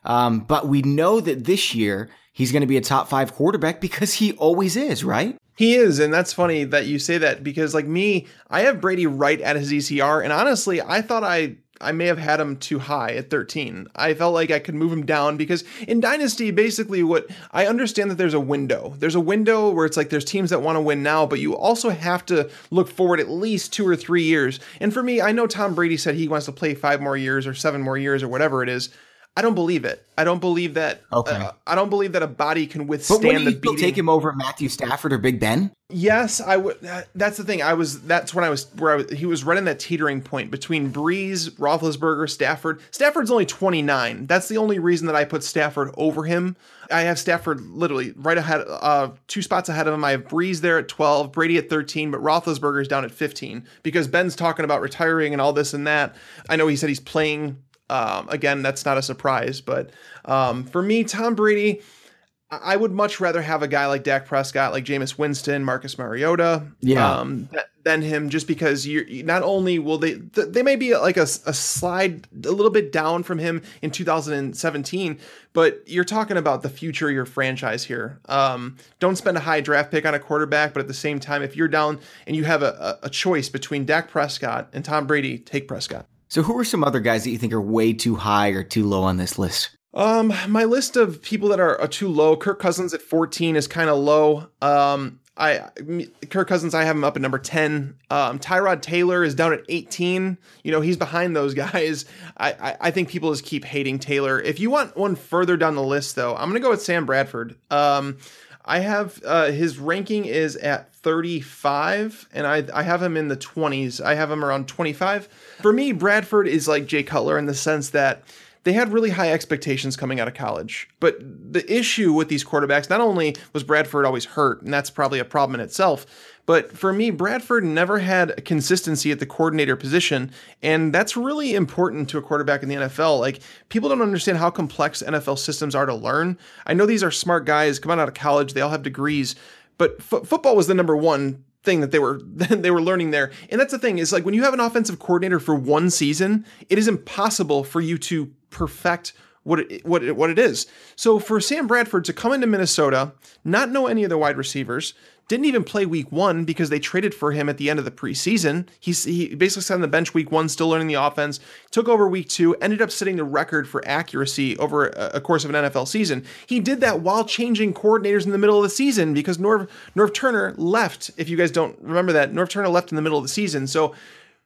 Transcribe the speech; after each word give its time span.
Um, 0.06 0.42
but 0.42 0.68
we 0.68 0.82
know 0.82 1.20
that 1.20 1.44
this 1.46 1.74
year 1.74 2.10
he's 2.34 2.52
going 2.52 2.62
to 2.62 2.67
be 2.67 2.78
a 2.78 2.82
top 2.82 3.08
five 3.08 3.34
quarterback 3.34 3.80
because 3.80 4.15
he 4.15 4.34
always 4.34 4.76
is, 4.76 5.04
right? 5.04 5.38
He 5.56 5.76
is, 5.76 6.00
and 6.00 6.12
that's 6.12 6.34
funny 6.34 6.63
that 6.65 6.88
you 6.88 6.98
say 6.98 7.19
that 7.19 7.43
because, 7.43 7.74
like 7.76 7.86
me, 7.86 8.28
I 8.50 8.62
have 8.62 8.82
Brady 8.82 9.06
right 9.06 9.39
at 9.39 9.56
his 9.56 9.72
ECR, 9.72 10.24
and 10.24 10.34
honestly, 10.34 10.82
I 10.82 11.02
thought 11.02 11.24
I 11.24 11.58
I 11.84 11.91
may 11.91 12.06
have 12.06 12.17
had 12.17 12.39
him 12.39 12.56
too 12.58 12.80
high 12.80 13.12
at 13.12 13.30
13. 13.30 13.88
I 13.96 14.13
felt 14.13 14.34
like 14.34 14.52
I 14.52 14.60
could 14.60 14.76
move 14.76 14.91
him 14.91 15.06
down 15.06 15.38
because 15.38 15.63
in 15.88 16.00
Dynasty, 16.00 16.52
basically, 16.52 17.04
what 17.04 17.28
I 17.52 17.67
understand 17.67 18.10
that 18.10 18.17
there's 18.17 18.34
a 18.34 18.39
window. 18.39 18.93
There's 18.98 19.15
a 19.15 19.19
window 19.19 19.69
where 19.69 19.86
it's 19.86 19.98
like 19.98 20.10
there's 20.10 20.26
teams 20.26 20.50
that 20.50 20.62
want 20.62 20.78
to 20.78 20.82
win 20.82 21.04
now, 21.04 21.26
but 21.26 21.39
you 21.39 21.56
also 21.56 21.89
have 21.89 22.26
to 22.28 22.50
look 22.72 22.88
forward 22.88 23.19
at 23.19 23.30
least 23.30 23.74
two 23.74 23.88
or 23.88 23.96
three 23.96 24.24
years. 24.24 24.60
And 24.80 24.93
for 24.93 25.04
me, 25.04 25.22
I 25.22 25.32
know 25.32 25.46
Tom 25.46 25.76
Brady 25.76 25.98
said 25.98 26.15
he 26.15 26.28
wants 26.28 26.46
to 26.46 26.52
play 26.52 26.74
five 26.74 27.02
more 27.02 27.17
years 27.17 27.46
or 27.46 27.54
seven 27.54 27.82
more 27.82 27.98
years 27.98 28.24
or 28.24 28.28
whatever 28.28 28.63
it 28.63 28.69
is. 28.69 28.89
I 29.36 29.41
don't 29.41 29.56
believe 29.56 29.84
it. 29.84 30.06
I 30.15 30.24
don't 30.24 30.39
believe 30.39 30.76
that. 30.76 31.02
Okay. 31.12 31.36
Uh, 31.36 31.54
I 31.65 31.74
don't 31.74 31.89
believe 31.89 32.12
that 32.12 32.22
a 32.22 32.28
body 32.28 32.67
can 32.67 32.86
withstand 32.86 33.24
but 33.24 33.46
the 33.46 33.60
beating. 33.60 33.78
Take 33.78 33.98
him 33.98 34.08
over 34.08 34.32
Matthew 34.32 34.69
Stafford 34.69 35.12
or 35.12 35.17
Big 35.17 35.39
Ben. 35.39 35.72
Yes, 35.89 36.39
I 36.39 36.58
would. 36.58 36.78
That's 37.15 37.38
the 37.38 37.43
thing. 37.43 37.63
I 37.63 37.74
was. 37.74 38.04
That's 38.04 38.36
when 38.36 38.43
I 38.46 38.50
was. 38.50 38.67
Where 38.78 38.91
I 38.91 38.96
was. 38.98 39.10
He 39.12 39.26
was 39.26 39.43
running 39.43 39.65
that 39.65 39.80
teetering 39.80 40.22
point 40.22 40.52
between 40.52 40.93
Brees, 40.93 41.50
Roethlisberger, 41.52 42.30
Stafford. 42.30 42.80
Stafford's 42.91 43.32
only 43.32 43.48
twenty 43.48 43.82
nine. 43.82 44.28
That's 44.28 44.48
the 44.50 44.58
only 44.58 44.78
reason 44.78 45.08
that 45.08 45.15
I 45.15 45.26
put 45.26 45.43
Stafford 45.43 45.91
over 45.98 46.26
him. 46.26 46.56
I 46.91 47.02
have 47.02 47.17
Stafford 47.17 47.62
literally 47.62 48.13
right 48.15 48.38
ahead, 48.38 48.63
uh, 48.67 49.10
two 49.28 49.41
spots 49.41 49.67
ahead 49.67 49.88
of 49.88 49.96
him. 49.96 50.04
I 50.04 50.12
have 50.12 50.26
Brees 50.26 50.62
there 50.62 50.78
at 50.78 50.88
twelve, 50.88 51.32
Brady 51.32 51.58
at 51.58 51.72
thirteen, 51.72 52.12
but 52.12 52.22
Roethlisberger's 52.22 52.88
down 52.88 53.03
at 53.03 53.12
fifteen 53.12 53.66
because 53.82 54.08
Ben's 54.08 54.36
talking 54.36 54.64
about 54.64 54.82
retiring 54.82 55.34
and 55.34 55.41
all 55.41 55.53
this 55.53 55.74
and 55.74 55.88
that. 55.88 56.16
I 56.49 56.55
know 56.55 56.68
he 56.68 56.76
said 56.76 56.89
he's 56.89 56.99
playing 56.99 57.58
um, 57.94 58.28
again, 58.30 58.64
that's 58.64 58.86
not 58.86 58.98
a 58.98 59.04
surprise, 59.04 59.62
but 59.62 59.91
um, 60.26 60.64
for 60.64 60.82
me, 60.82 61.04
Tom 61.04 61.36
Brady, 61.36 61.82
I 62.50 62.76
would 62.76 62.91
much 62.91 63.20
rather 63.20 63.41
have 63.41 63.62
a 63.62 63.68
guy 63.68 63.86
like 63.86 64.04
Dak 64.04 64.26
Prescott, 64.26 64.74
like 64.74 64.84
Jameis 64.84 65.18
Winston, 65.18 65.64
Marcus 65.64 65.98
Mariota, 65.98 66.64
yeah. 66.82 67.20
um, 67.20 67.50
than 67.84 68.02
him, 68.02 68.30
just 68.30 68.48
because 68.48 68.88
you're 68.88 69.06
not 69.24 69.44
only 69.44 69.78
will 69.78 70.00
they 70.00 70.14
they 70.14 70.64
may 70.64 70.76
be 70.76 70.96
like 70.98 71.18
a, 71.18 71.24
a 71.24 71.54
slide 71.54 72.28
a 72.46 72.52
little 72.52 72.72
bit 72.72 72.91
down 72.91 73.22
from 73.22 73.38
him 73.38 73.62
in 73.84 73.91
2017, 73.91 75.20
but 75.54 75.84
you're 75.86 76.04
talking 76.04 76.38
about 76.38 76.64
the 76.64 76.70
future 76.70 77.10
of 77.10 77.14
your 77.14 77.26
franchise 77.26 77.84
here. 77.84 78.20
Um, 78.26 78.78
don't 79.00 79.18
spend 79.18 79.38
a 79.38 79.41
high 79.41 79.62
draft 79.62 79.91
pick 79.91 80.06
on 80.06 80.16
a 80.16 80.20
quarterback, 80.20 80.74
but 80.74 80.80
at 80.80 80.88
the 80.88 80.96
same 80.96 81.20
time, 81.20 81.44
if 81.44 81.56
you're 81.56 81.68
down 81.68 82.00
and 82.26 82.36
you 82.36 82.44
have 82.44 82.64
a, 82.64 82.98
a 83.04 83.10
choice 83.10 83.50
between 83.50 83.86
Dak 83.86 84.10
Prescott 84.10 84.70
and 84.74 84.84
Tom 84.84 85.06
Brady, 85.06 85.38
take 85.38 85.68
Prescott. 85.68 86.08
So, 86.34 86.42
who 86.42 86.58
are 86.58 86.64
some 86.64 86.84
other 86.84 87.00
guys 87.00 87.26
that 87.26 87.30
you 87.30 87.38
think 87.38 87.54
are 87.54 87.62
way 87.62 87.94
too 87.94 88.16
high 88.16 88.50
or 88.50 88.64
too 88.64 88.88
low 88.88 89.04
on 89.04 89.18
this 89.18 89.38
list? 89.38 89.78
Um, 89.94 90.34
my 90.48 90.64
list 90.64 90.98
of 90.98 91.22
people 91.22 91.50
that 91.50 91.60
are, 91.60 91.80
are 91.80 91.88
too 91.88 92.08
low. 92.08 92.36
Kirk 92.36 92.58
Cousins 92.58 92.92
at 92.92 93.04
14 93.04 93.56
is 93.56 93.68
kind 93.68 93.88
of 93.88 94.00
low. 94.00 94.48
Um, 94.60 95.20
I 95.38 95.70
Kirk 96.32 96.48
Cousins, 96.48 96.74
I 96.74 96.86
have 96.86 96.96
him 96.96 97.04
up 97.04 97.16
at 97.16 97.22
number 97.22 97.38
10. 97.38 97.98
Um, 98.10 98.40
Tyrod 98.40 98.82
Taylor 98.82 99.24
is 99.24 99.36
down 99.36 99.54
at 99.54 99.60
18. 99.70 100.40
You 100.64 100.72
know, 100.72 100.82
he's 100.82 100.98
behind 100.98 101.36
those 101.36 101.54
guys. 101.54 102.06
I, 102.36 102.54
I, 102.54 102.78
I 102.82 102.90
think 102.90 103.10
people 103.10 103.32
just 103.32 103.46
keep 103.46 103.64
hating 103.64 104.00
Taylor. 104.00 104.42
If 104.42 104.60
you 104.60 104.72
want 104.72 104.98
one 104.98 105.16
further 105.16 105.56
down 105.56 105.76
the 105.76 105.84
list, 105.84 106.16
though, 106.16 106.36
I'm 106.36 106.50
gonna 106.50 106.62
go 106.62 106.72
with 106.72 106.82
Sam 106.82 107.06
Bradford. 107.06 107.56
Um, 107.70 108.18
I 108.66 108.80
have 108.80 109.22
uh, 109.26 109.51
his 109.51 109.78
ranking 109.78 110.26
is 110.26 110.55
at 110.57 110.93
35, 110.95 112.30
and 112.34 112.47
I 112.47 112.64
I 112.74 112.84
have 112.84 113.01
him 113.01 113.18
in 113.18 113.28
the 113.28 113.38
20s. 113.38 114.01
I 114.01 114.16
have 114.16 114.32
him 114.32 114.43
around 114.43 114.68
25. 114.68 115.28
For 115.61 115.74
me, 115.74 115.91
Bradford 115.91 116.47
is 116.47 116.68
like 116.68 116.86
Jay 116.86 117.03
Cutler 117.03 117.38
in 117.38 117.45
the 117.45 117.53
sense 117.53 117.89
that 117.89 118.24
they 118.64 118.74
had 118.74 118.93
really 118.93 119.09
high 119.09 119.32
expectations 119.32 119.97
coming 119.97 120.20
out 120.20 120.28
of 120.28 120.34
college. 120.34 120.89
But 120.99 121.18
the 121.20 121.70
issue 121.72 122.14
with 122.14 122.30
these 122.30 122.45
quarterbacks, 122.45 122.89
not 122.89 123.01
only 123.01 123.36
was 123.51 123.64
Bradford 123.64 124.05
always 124.05 124.26
hurt, 124.26 124.61
and 124.61 124.74
that's 124.74 124.89
probably 124.89 125.20
a 125.20 125.26
problem 125.26 125.59
in 125.59 125.61
itself, 125.61 126.05
but 126.46 126.78
for 126.78 126.91
me, 126.91 127.10
Bradford 127.10 127.64
never 127.64 128.00
had 128.00 128.44
consistency 128.44 129.12
at 129.12 129.20
the 129.20 129.26
coordinator 129.26 129.76
position. 129.76 130.32
And 130.62 130.94
that's 130.94 131.16
really 131.16 131.56
important 131.56 132.10
to 132.10 132.18
a 132.18 132.22
quarterback 132.22 132.64
in 132.64 132.70
the 132.70 132.76
NFL. 132.76 133.20
Like, 133.20 133.39
people 133.70 133.88
don't 133.89 134.02
understand 134.02 134.38
how 134.38 134.50
complex 134.50 135.02
NFL 135.02 135.39
systems 135.39 135.74
are 135.74 135.86
to 135.86 135.94
learn. 135.94 136.38
I 136.66 136.74
know 136.74 136.86
these 136.86 137.04
are 137.04 137.12
smart 137.12 137.46
guys 137.46 137.80
coming 137.80 138.00
out 138.00 138.10
of 138.10 138.14
college, 138.14 138.54
they 138.54 138.62
all 138.62 138.72
have 138.72 138.84
degrees, 138.84 139.36
but 139.78 139.96
f- 140.00 140.28
football 140.28 140.56
was 140.56 140.68
the 140.68 140.74
number 140.74 140.96
one 140.98 141.44
thing 141.64 141.80
that 141.80 141.91
they 141.91 142.00
were 142.00 142.20
they 142.26 142.72
were 142.72 142.82
learning 142.82 143.12
there. 143.12 143.32
And 143.50 143.60
that's 143.60 143.72
the 143.72 143.80
thing 143.80 143.98
is 143.98 144.12
like 144.12 144.26
when 144.26 144.34
you 144.34 144.44
have 144.44 144.54
an 144.54 144.60
offensive 144.60 145.00
coordinator 145.00 145.39
for 145.39 145.56
one 145.56 145.89
season, 145.89 146.46
it 146.70 146.78
is 146.78 146.88
impossible 146.88 147.64
for 147.64 147.80
you 147.80 147.98
to 148.00 148.32
perfect 148.50 149.14
what 149.44 149.60
it, 149.60 149.86
what 149.86 150.04
it, 150.04 150.16
what 150.16 150.30
it 150.30 150.39
is. 150.39 150.68
So 150.96 151.20
for 151.20 151.39
Sam 151.39 151.68
Bradford 151.68 152.06
to 152.06 152.14
come 152.14 152.32
into 152.32 152.48
Minnesota, 152.48 153.14
not 153.44 153.70
know 153.70 153.88
any 153.88 154.04
of 154.04 154.10
the 154.10 154.18
wide 154.18 154.38
receivers, 154.38 154.94
didn't 155.30 155.46
even 155.46 155.64
play 155.64 155.86
week 155.86 156.12
one 156.12 156.44
because 156.44 156.70
they 156.70 156.80
traded 156.80 157.14
for 157.14 157.32
him 157.32 157.48
at 157.48 157.58
the 157.58 157.70
end 157.70 157.80
of 157.80 157.86
the 157.86 157.91
preseason. 157.91 158.68
He's, 158.80 159.06
he 159.06 159.34
basically 159.36 159.64
sat 159.64 159.76
on 159.76 159.82
the 159.82 159.88
bench 159.88 160.14
week 160.14 160.32
one, 160.32 160.50
still 160.50 160.68
learning 160.68 160.88
the 160.88 160.96
offense, 160.96 161.39
took 161.72 161.88
over 161.88 162.08
week 162.08 162.28
two, 162.28 162.56
ended 162.56 162.82
up 162.82 162.91
setting 162.91 163.16
the 163.16 163.24
record 163.24 163.68
for 163.68 163.82
accuracy 163.88 164.58
over 164.58 164.88
a, 164.88 165.12
a 165.16 165.22
course 165.22 165.46
of 165.46 165.54
an 165.54 165.64
NFL 165.64 165.88
season. 165.88 166.26
He 166.46 166.60
did 166.60 166.82
that 166.82 167.00
while 167.00 167.24
changing 167.24 167.74
coordinators 167.74 168.26
in 168.26 168.32
the 168.32 168.38
middle 168.38 168.58
of 168.58 168.64
the 168.64 168.70
season 168.70 169.14
because 169.14 169.38
Norv, 169.38 169.70
Norv 169.96 170.14
Turner 170.14 170.54
left. 170.58 171.12
If 171.16 171.30
you 171.30 171.38
guys 171.38 171.52
don't 171.52 171.78
remember 171.82 172.12
that, 172.12 172.34
Norv 172.34 172.50
Turner 172.50 172.70
left 172.70 172.91
in 172.91 172.98
the 172.98 173.02
middle 173.02 173.18
of 173.18 173.24
the 173.24 173.30
season. 173.30 173.66
So 173.68 173.96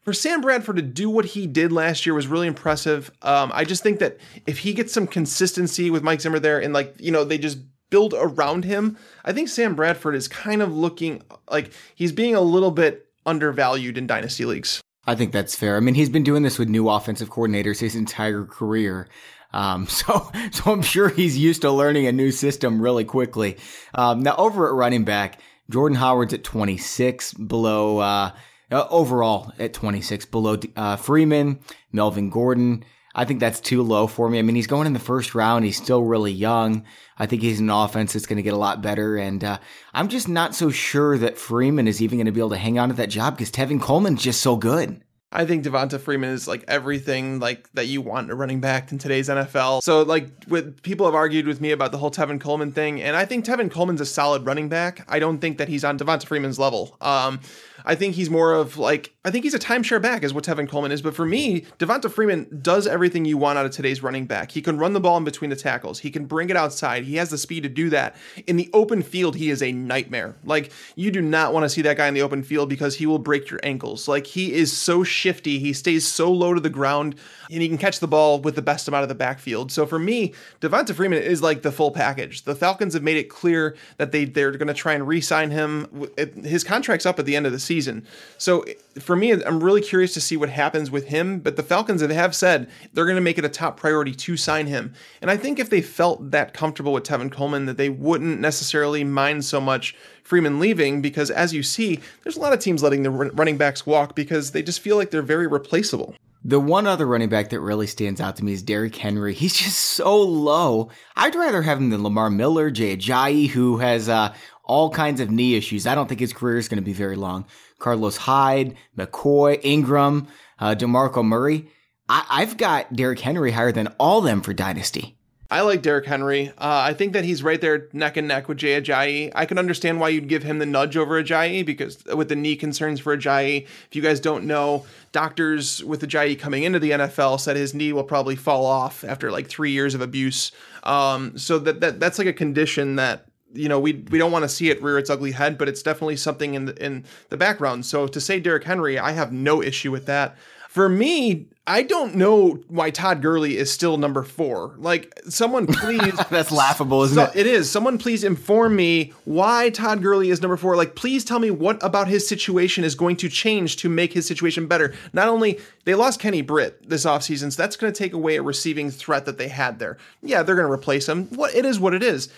for 0.08 0.14
Sam 0.14 0.40
Bradford 0.40 0.78
to 0.78 0.82
do 0.82 1.10
what 1.10 1.26
he 1.26 1.48
did 1.48 1.74
last 1.74 2.06
year 2.06 2.16
was 2.16 2.28
really 2.28 2.48
impressive. 2.48 3.12
Um, 3.24 3.52
I 3.54 3.66
just 3.66 3.84
think 3.84 4.00
that 4.00 4.18
if 4.46 4.60
he 4.60 4.74
gets 4.74 4.94
some 4.94 5.06
consistency 5.06 5.92
with 5.92 6.02
Mike 6.02 6.22
Zimmer 6.22 6.40
there 6.40 6.62
and 6.62 6.74
like, 6.74 6.96
you 6.98 7.12
know, 7.12 7.26
they 7.26 7.38
just 7.38 7.58
build 7.90 8.14
around 8.18 8.64
him, 8.64 8.98
I 9.26 9.34
think 9.34 9.50
Sam 9.50 9.76
Bradford 9.76 10.16
is 10.16 10.30
kind 10.30 10.62
of 10.62 10.74
looking 10.74 11.24
like 11.52 11.74
he's 11.94 12.14
being 12.14 12.36
a 12.36 12.40
little 12.40 12.72
bit 12.72 13.10
undervalued 13.26 13.98
in 13.98 14.08
dynasty 14.08 14.46
leagues. 14.46 14.80
I 15.06 15.14
think 15.14 15.34
that's 15.34 15.58
fair. 15.58 15.76
I 15.76 15.82
mean, 15.82 15.96
he's 15.96 16.10
been 16.10 16.24
doing 16.24 16.44
this 16.44 16.58
with 16.58 16.70
new 16.70 16.88
offensive 16.88 17.30
coordinators 17.30 17.82
his 17.82 17.94
entire 17.94 18.46
career. 18.46 19.10
Um, 19.52 19.88
so, 19.90 20.32
so 20.54 20.72
I'm 20.72 20.84
sure 20.84 21.10
he's 21.10 21.38
used 21.38 21.64
to 21.64 21.72
learning 21.72 22.08
a 22.08 22.14
new 22.14 22.32
system 22.32 22.82
really 22.82 23.04
quickly. 23.04 23.58
Um, 23.94 24.24
now 24.24 24.38
over 24.38 24.70
at 24.70 24.74
running 24.74 25.04
back, 25.04 25.42
Jordan 25.70 25.98
Howard's 25.98 26.34
at 26.34 26.46
26 26.46 27.34
below, 27.34 27.98
uh, 27.98 28.32
uh, 28.72 28.86
overall 28.90 29.52
at 29.60 29.74
26, 29.74 30.26
below 30.26 30.58
uh, 30.76 30.96
Freeman, 30.96 31.60
Melvin 31.92 32.30
Gordon. 32.30 32.84
I 33.16 33.26
think 33.26 33.40
that's 33.40 33.60
too 33.60 33.82
low 33.82 34.06
for 34.06 34.30
me. 34.30 34.38
I 34.38 34.44
mean, 34.44 34.56
he's 34.56 34.68
going 34.68 34.86
in 34.86 34.94
the 34.94 35.00
first 35.00 35.34
round. 35.34 35.66
He's 35.66 35.78
still 35.78 36.04
really 36.04 36.32
young. 36.32 36.84
I 37.18 37.26
think 37.26 37.42
he's 37.42 37.60
an 37.60 37.72
offense 37.72 38.14
that's 38.14 38.28
going 38.28 38.38
to 38.38 38.44
get 38.44 38.54
a 38.54 38.58
lot 38.58 38.84
better. 38.84 39.18
And 39.18 39.44
uh, 39.44 39.58
I'm 39.92 40.08
just 40.08 40.30
not 40.30 40.54
so 40.54 40.70
sure 40.70 41.18
that 41.18 41.38
Freeman 41.38 41.88
is 41.88 42.00
even 42.00 42.20
going 42.20 42.28
to 42.28 42.32
be 42.32 42.40
able 42.40 42.52
to 42.52 42.58
hang 42.58 42.78
on 42.78 42.90
to 42.90 42.96
that 42.96 43.10
job 43.10 43.36
because 43.36 43.52
Tevin 43.52 43.82
Coleman's 43.82 44.22
just 44.22 44.42
so 44.42 44.56
good. 44.56 45.02
I 45.32 45.46
think 45.46 45.66
Devonta 45.66 46.00
Freeman 46.00 46.30
is 46.30 46.48
like 46.48 46.64
everything 46.70 47.40
like 47.40 47.70
that 47.74 47.88
you 47.88 48.02
want 48.02 48.32
a 48.32 48.36
running 48.36 48.62
back 48.62 48.94
in 48.94 48.98
today's 48.98 49.28
NFL. 49.28 49.84
So 49.84 50.04
like 50.04 50.30
with 50.48 50.82
people 50.84 51.06
have 51.06 51.16
argued 51.16 51.46
with 51.48 51.60
me 51.60 51.72
about 51.72 51.92
the 51.92 51.98
whole 51.98 52.12
Tevin 52.12 52.40
Coleman 52.40 52.72
thing, 52.72 53.02
and 53.02 53.16
I 53.16 53.26
think 53.26 53.44
Tevin 53.44 53.70
Coleman's 53.70 54.00
a 54.00 54.06
solid 54.06 54.46
running 54.46 54.70
back. 54.70 55.06
I 55.10 55.20
don't 55.20 55.40
think 55.40 55.58
that 55.58 55.68
he's 55.68 55.84
on 55.84 56.00
Devonta 56.00 56.26
Freeman's 56.26 56.58
level. 56.58 56.96
Um, 57.02 57.42
I 57.84 57.96
think 57.96 58.16
he's 58.16 58.30
more 58.30 58.54
of 58.54 58.78
like 58.78 59.14
I 59.28 59.30
think 59.30 59.44
he's 59.44 59.54
a 59.54 59.60
timeshare 59.60 60.02
back 60.02 60.24
is 60.24 60.34
what 60.34 60.46
Tevin 60.46 60.70
Coleman 60.70 60.94
is. 60.94 61.02
But 61.02 61.14
for 61.14 61.26
me, 61.26 61.66
Devonta 61.80 62.10
Freeman 62.10 62.62
does 62.62 62.88
everything 62.88 63.26
you 63.26 63.38
want 63.38 63.60
out 63.60 63.66
of 63.66 63.74
today's 63.74 64.02
running 64.02 64.26
back. 64.26 64.52
He 64.52 64.62
can 64.62 64.78
run 64.78 64.94
the 64.94 65.02
ball 65.02 65.18
in 65.18 65.26
between 65.26 65.50
the 65.50 65.56
tackles. 65.58 66.00
He 66.00 66.10
can 66.10 66.28
bring 66.28 66.50
it 66.50 66.56
outside. 66.56 67.04
He 67.04 67.18
has 67.18 67.30
the 67.30 67.38
speed 67.38 67.64
to 67.64 67.70
do 67.70 67.90
that. 67.90 68.16
In 68.48 68.56
the 68.56 68.70
open 68.72 69.02
field, 69.02 69.36
he 69.36 69.50
is 69.50 69.62
a 69.62 69.74
nightmare. 69.74 70.38
Like 70.46 70.72
you 70.96 71.12
do 71.12 71.22
not 71.22 71.52
want 71.52 71.66
to 71.66 71.70
see 71.70 71.82
that 71.82 71.98
guy 71.98 72.08
in 72.08 72.14
the 72.14 72.22
open 72.22 72.42
field 72.42 72.70
because 72.70 72.96
he 72.96 73.06
will 73.06 73.20
break 73.20 73.50
your 73.50 73.60
ankles. 73.64 74.08
Like 74.08 74.28
he 74.28 74.54
is 74.54 74.72
so 74.72 75.04
shifty. 75.04 75.60
He 75.60 75.74
stays 75.74 76.08
so 76.08 76.32
low 76.32 76.54
to 76.54 76.62
the 76.62 76.70
ground 76.70 77.16
and 77.52 77.62
he 77.62 77.68
can 77.68 77.78
catch 77.78 78.00
the 78.00 78.08
ball 78.08 78.40
with 78.40 78.56
the 78.56 78.62
best 78.62 78.88
amount 78.88 79.04
of 79.04 79.10
the 79.10 79.16
backfield. 79.16 79.72
So 79.72 79.86
for 79.86 80.00
me, 80.00 80.34
Devonta 80.62 80.94
Freeman 80.94 81.22
is 81.22 81.42
like 81.42 81.62
the 81.62 81.72
full 81.72 81.92
package. 81.92 82.44
The 82.44 82.56
Falcons 82.56 82.94
have 82.94 83.04
made 83.04 83.18
it 83.18 83.30
clear 83.30 83.76
that 83.98 84.12
they 84.12 84.26
they're 84.26 84.52
going 84.52 84.68
to 84.68 84.74
try 84.74 84.94
and 84.94 85.08
re-sign 85.08 85.52
him. 85.52 86.08
His 86.44 86.64
contract's 86.64 87.06
up 87.06 87.20
at 87.20 87.26
the 87.26 87.36
end 87.36 87.46
of 87.46 87.52
the 87.52 87.60
season. 87.60 88.06
So 88.38 88.66
for 89.00 89.16
me, 89.16 89.32
I'm 89.32 89.64
really 89.64 89.82
curious 89.82 90.14
to 90.16 90.22
see 90.22 90.38
what 90.38 90.50
happens 90.50 90.92
with 90.92 91.08
him. 91.08 91.40
But 91.40 91.56
the 91.56 91.64
Falcons 91.64 92.02
have 92.02 92.36
said 92.36 92.70
they're 92.94 93.06
going 93.06 93.16
to 93.16 93.22
make 93.22 93.38
it 93.38 93.46
a 93.46 93.50
top 93.50 93.78
priority 93.78 94.14
to 94.14 94.38
sign 94.38 94.68
him. 94.68 94.94
And 95.22 95.32
I 95.32 95.38
think 95.38 95.60
if 95.60 95.70
they 95.70 95.82
felt 95.82 96.32
that 96.32 96.54
comfortable 96.54 96.94
with 96.94 97.04
Tevin 97.04 97.32
Coleman, 97.32 97.66
that 97.66 97.78
they 97.78 97.90
wouldn't 97.90 98.40
necessarily 98.40 99.04
mind 99.04 99.46
so 99.46 99.60
much 99.60 99.96
Freeman 100.24 100.60
leaving 100.60 101.02
because, 101.02 101.32
as 101.32 101.54
you 101.54 101.64
see, 101.64 102.00
there's 102.24 102.36
a 102.36 102.42
lot 102.42 102.54
of 102.54 102.60
teams 102.60 102.84
letting 102.84 103.04
the 103.04 103.12
running 103.12 103.58
backs 103.58 103.86
walk 103.86 104.14
because 104.16 104.52
they 104.52 104.62
just 104.62 104.82
feel 104.82 104.98
like 104.98 105.10
they're 105.10 105.22
very 105.22 105.48
replaceable. 105.48 106.16
The 106.44 106.60
one 106.60 106.88
other 106.88 107.06
running 107.06 107.30
back 107.30 107.50
that 107.50 107.60
really 107.60 107.88
stands 107.88 108.22
out 108.22 108.36
to 108.38 108.46
me 108.46 108.54
is 108.54 108.62
Derrick 108.62 108.96
Henry. 108.96 109.34
He's 109.34 109.56
just 109.56 109.80
so 109.80 110.22
low. 110.22 110.90
I'd 111.16 111.36
rather 111.36 111.62
have 111.62 111.78
him 111.80 111.90
than 111.90 112.04
Lamar 112.04 112.30
Miller, 112.30 112.72
Jay 112.72 112.96
Ajayi, 112.96 113.50
who 113.50 113.78
has 113.78 114.08
uh, 114.08 114.34
all 114.64 114.90
kinds 114.90 115.20
of 115.20 115.32
knee 115.32 115.56
issues. 115.56 115.88
I 115.88 115.96
don't 115.96 116.08
think 116.08 116.22
his 116.22 116.34
career 116.34 116.58
is 116.58 116.70
going 116.70 116.78
to 116.78 116.86
be 116.86 116.94
very 116.94 117.16
long. 117.16 117.46
Carlos 117.80 118.18
Hyde, 118.18 118.76
McCoy, 118.98 119.60
Ingram, 119.64 120.28
uh, 120.60 120.76
DeMarco 120.76 121.24
Murray. 121.26 121.70
I- 122.10 122.46
have 122.46 122.58
got 122.58 122.94
Derrick 122.94 123.20
Henry 123.20 123.52
higher 123.52 123.72
than 123.72 123.88
all 124.00 124.22
them 124.22 124.42
for 124.42 124.54
Dynasty. 124.54 125.17
I 125.50 125.62
like 125.62 125.82
Derrick 125.82 126.06
Henry. 126.06 126.50
Uh, 126.50 126.52
I 126.58 126.94
think 126.94 127.14
that 127.14 127.24
he's 127.24 127.42
right 127.42 127.60
there 127.60 127.88
neck 127.94 128.18
and 128.18 128.28
neck 128.28 128.48
with 128.48 128.58
Jay 128.58 128.80
Ajayi. 128.80 129.32
I 129.34 129.46
can 129.46 129.58
understand 129.58 130.00
why 130.00 130.10
you'd 130.10 130.28
give 130.28 130.44
him 130.44 130.60
the 130.60 130.66
nudge 130.66 130.98
over 130.98 131.22
Ajayi 131.22 131.66
because 131.66 132.04
with 132.06 132.28
the 132.28 132.36
knee 132.36 132.56
concerns 132.56 133.00
for 133.00 133.16
Ajayi, 133.16 133.64
if 133.64 133.96
you 133.96 134.02
guys 134.02 134.20
don't 134.20 134.46
know, 134.46 134.86
doctors 135.14 135.84
with 135.84 136.02
Ajayi 136.02 136.38
coming 136.38 136.64
into 136.64 136.80
the 136.80 136.92
NFL 136.92 137.40
said 137.40 137.56
his 137.56 137.74
knee 137.74 137.94
will 137.94 138.04
probably 138.04 138.36
fall 138.36 138.66
off 138.66 139.04
after 139.06 139.32
like 139.32 139.48
three 139.48 139.72
years 139.72 139.96
of 139.96 140.02
abuse. 140.02 140.52
Um, 140.84 141.38
so 141.38 141.60
that, 141.60 141.80
that 141.80 142.00
that's 142.00 142.18
like 142.18 142.28
a 142.28 142.34
condition 142.34 142.98
that 142.98 143.26
you 143.54 143.70
know, 143.70 143.80
we 143.80 143.94
we 143.94 144.18
don't 144.18 144.32
want 144.32 144.44
to 144.44 144.50
see 144.50 144.70
it 144.70 144.82
rear 144.82 144.98
its 144.98 145.10
ugly 145.10 145.32
head, 145.32 145.58
but 145.58 145.70
it's 145.70 145.82
definitely 145.82 146.18
something 146.18 146.54
in 146.54 146.66
the 146.66 146.86
in 146.86 147.06
the 147.30 147.38
background. 147.38 147.86
So 147.86 148.08
to 148.08 148.20
say 148.20 148.40
Derrick 148.40 148.66
Henry, 148.66 149.00
I 149.00 149.12
have 149.12 149.32
no 149.32 149.64
issue 149.64 149.92
with 149.92 150.06
that. 150.08 150.36
For 150.78 150.90
me, 150.90 151.48
I 151.66 151.82
don't 151.82 152.14
know 152.14 152.60
why 152.68 152.92
Todd 152.92 153.24
Gurley 153.24 153.58
is 153.58 153.72
still 153.72 153.98
number 153.98 154.22
four. 154.22 154.76
Like, 154.78 155.12
someone 155.28 155.66
please. 155.74 156.14
That's 156.30 156.52
laughable, 156.52 157.02
isn't 157.02 157.16
so, 157.16 157.24
it? 157.24 157.36
It 157.36 157.48
is. 157.48 157.68
Someone 157.68 157.98
please 157.98 158.24
inform 158.24 158.76
me 158.76 159.12
why 159.26 159.72
Todd 159.72 160.04
Gurley 160.04 160.30
is 160.30 160.40
number 160.40 160.56
four. 160.56 160.76
Like, 160.76 160.94
please 160.94 161.26
tell 161.26 161.40
me 161.40 161.50
what 161.50 161.84
about 161.84 162.08
his 162.08 162.28
situation 162.28 162.84
is 162.84 162.94
going 162.94 163.16
to 163.16 163.28
change 163.28 163.78
to 163.78 163.90
make 163.90 164.14
his 164.14 164.28
situation 164.28 164.68
better. 164.68 164.94
Not 165.14 165.30
only 165.30 165.60
they 165.86 165.96
lost 165.96 166.20
Kenny 166.20 166.44
Britt 166.44 166.88
this 166.88 167.06
offseason, 167.06 167.52
so 167.52 167.60
that's 167.60 167.76
going 167.76 167.92
to 167.92 167.98
take 167.98 168.14
away 168.14 168.36
a 168.36 168.44
receiving 168.44 168.92
threat 168.92 169.26
that 169.26 169.40
they 169.40 169.48
had 169.48 169.80
there. 169.80 169.98
Yeah, 170.22 170.44
they're 170.44 170.54
going 170.54 170.68
to 170.68 170.72
replace 170.72 171.10
him. 171.10 171.26
What 171.30 171.56
it 171.56 171.66
is, 171.66 171.80
what 171.80 171.96
it 171.96 172.04
is 172.04 172.30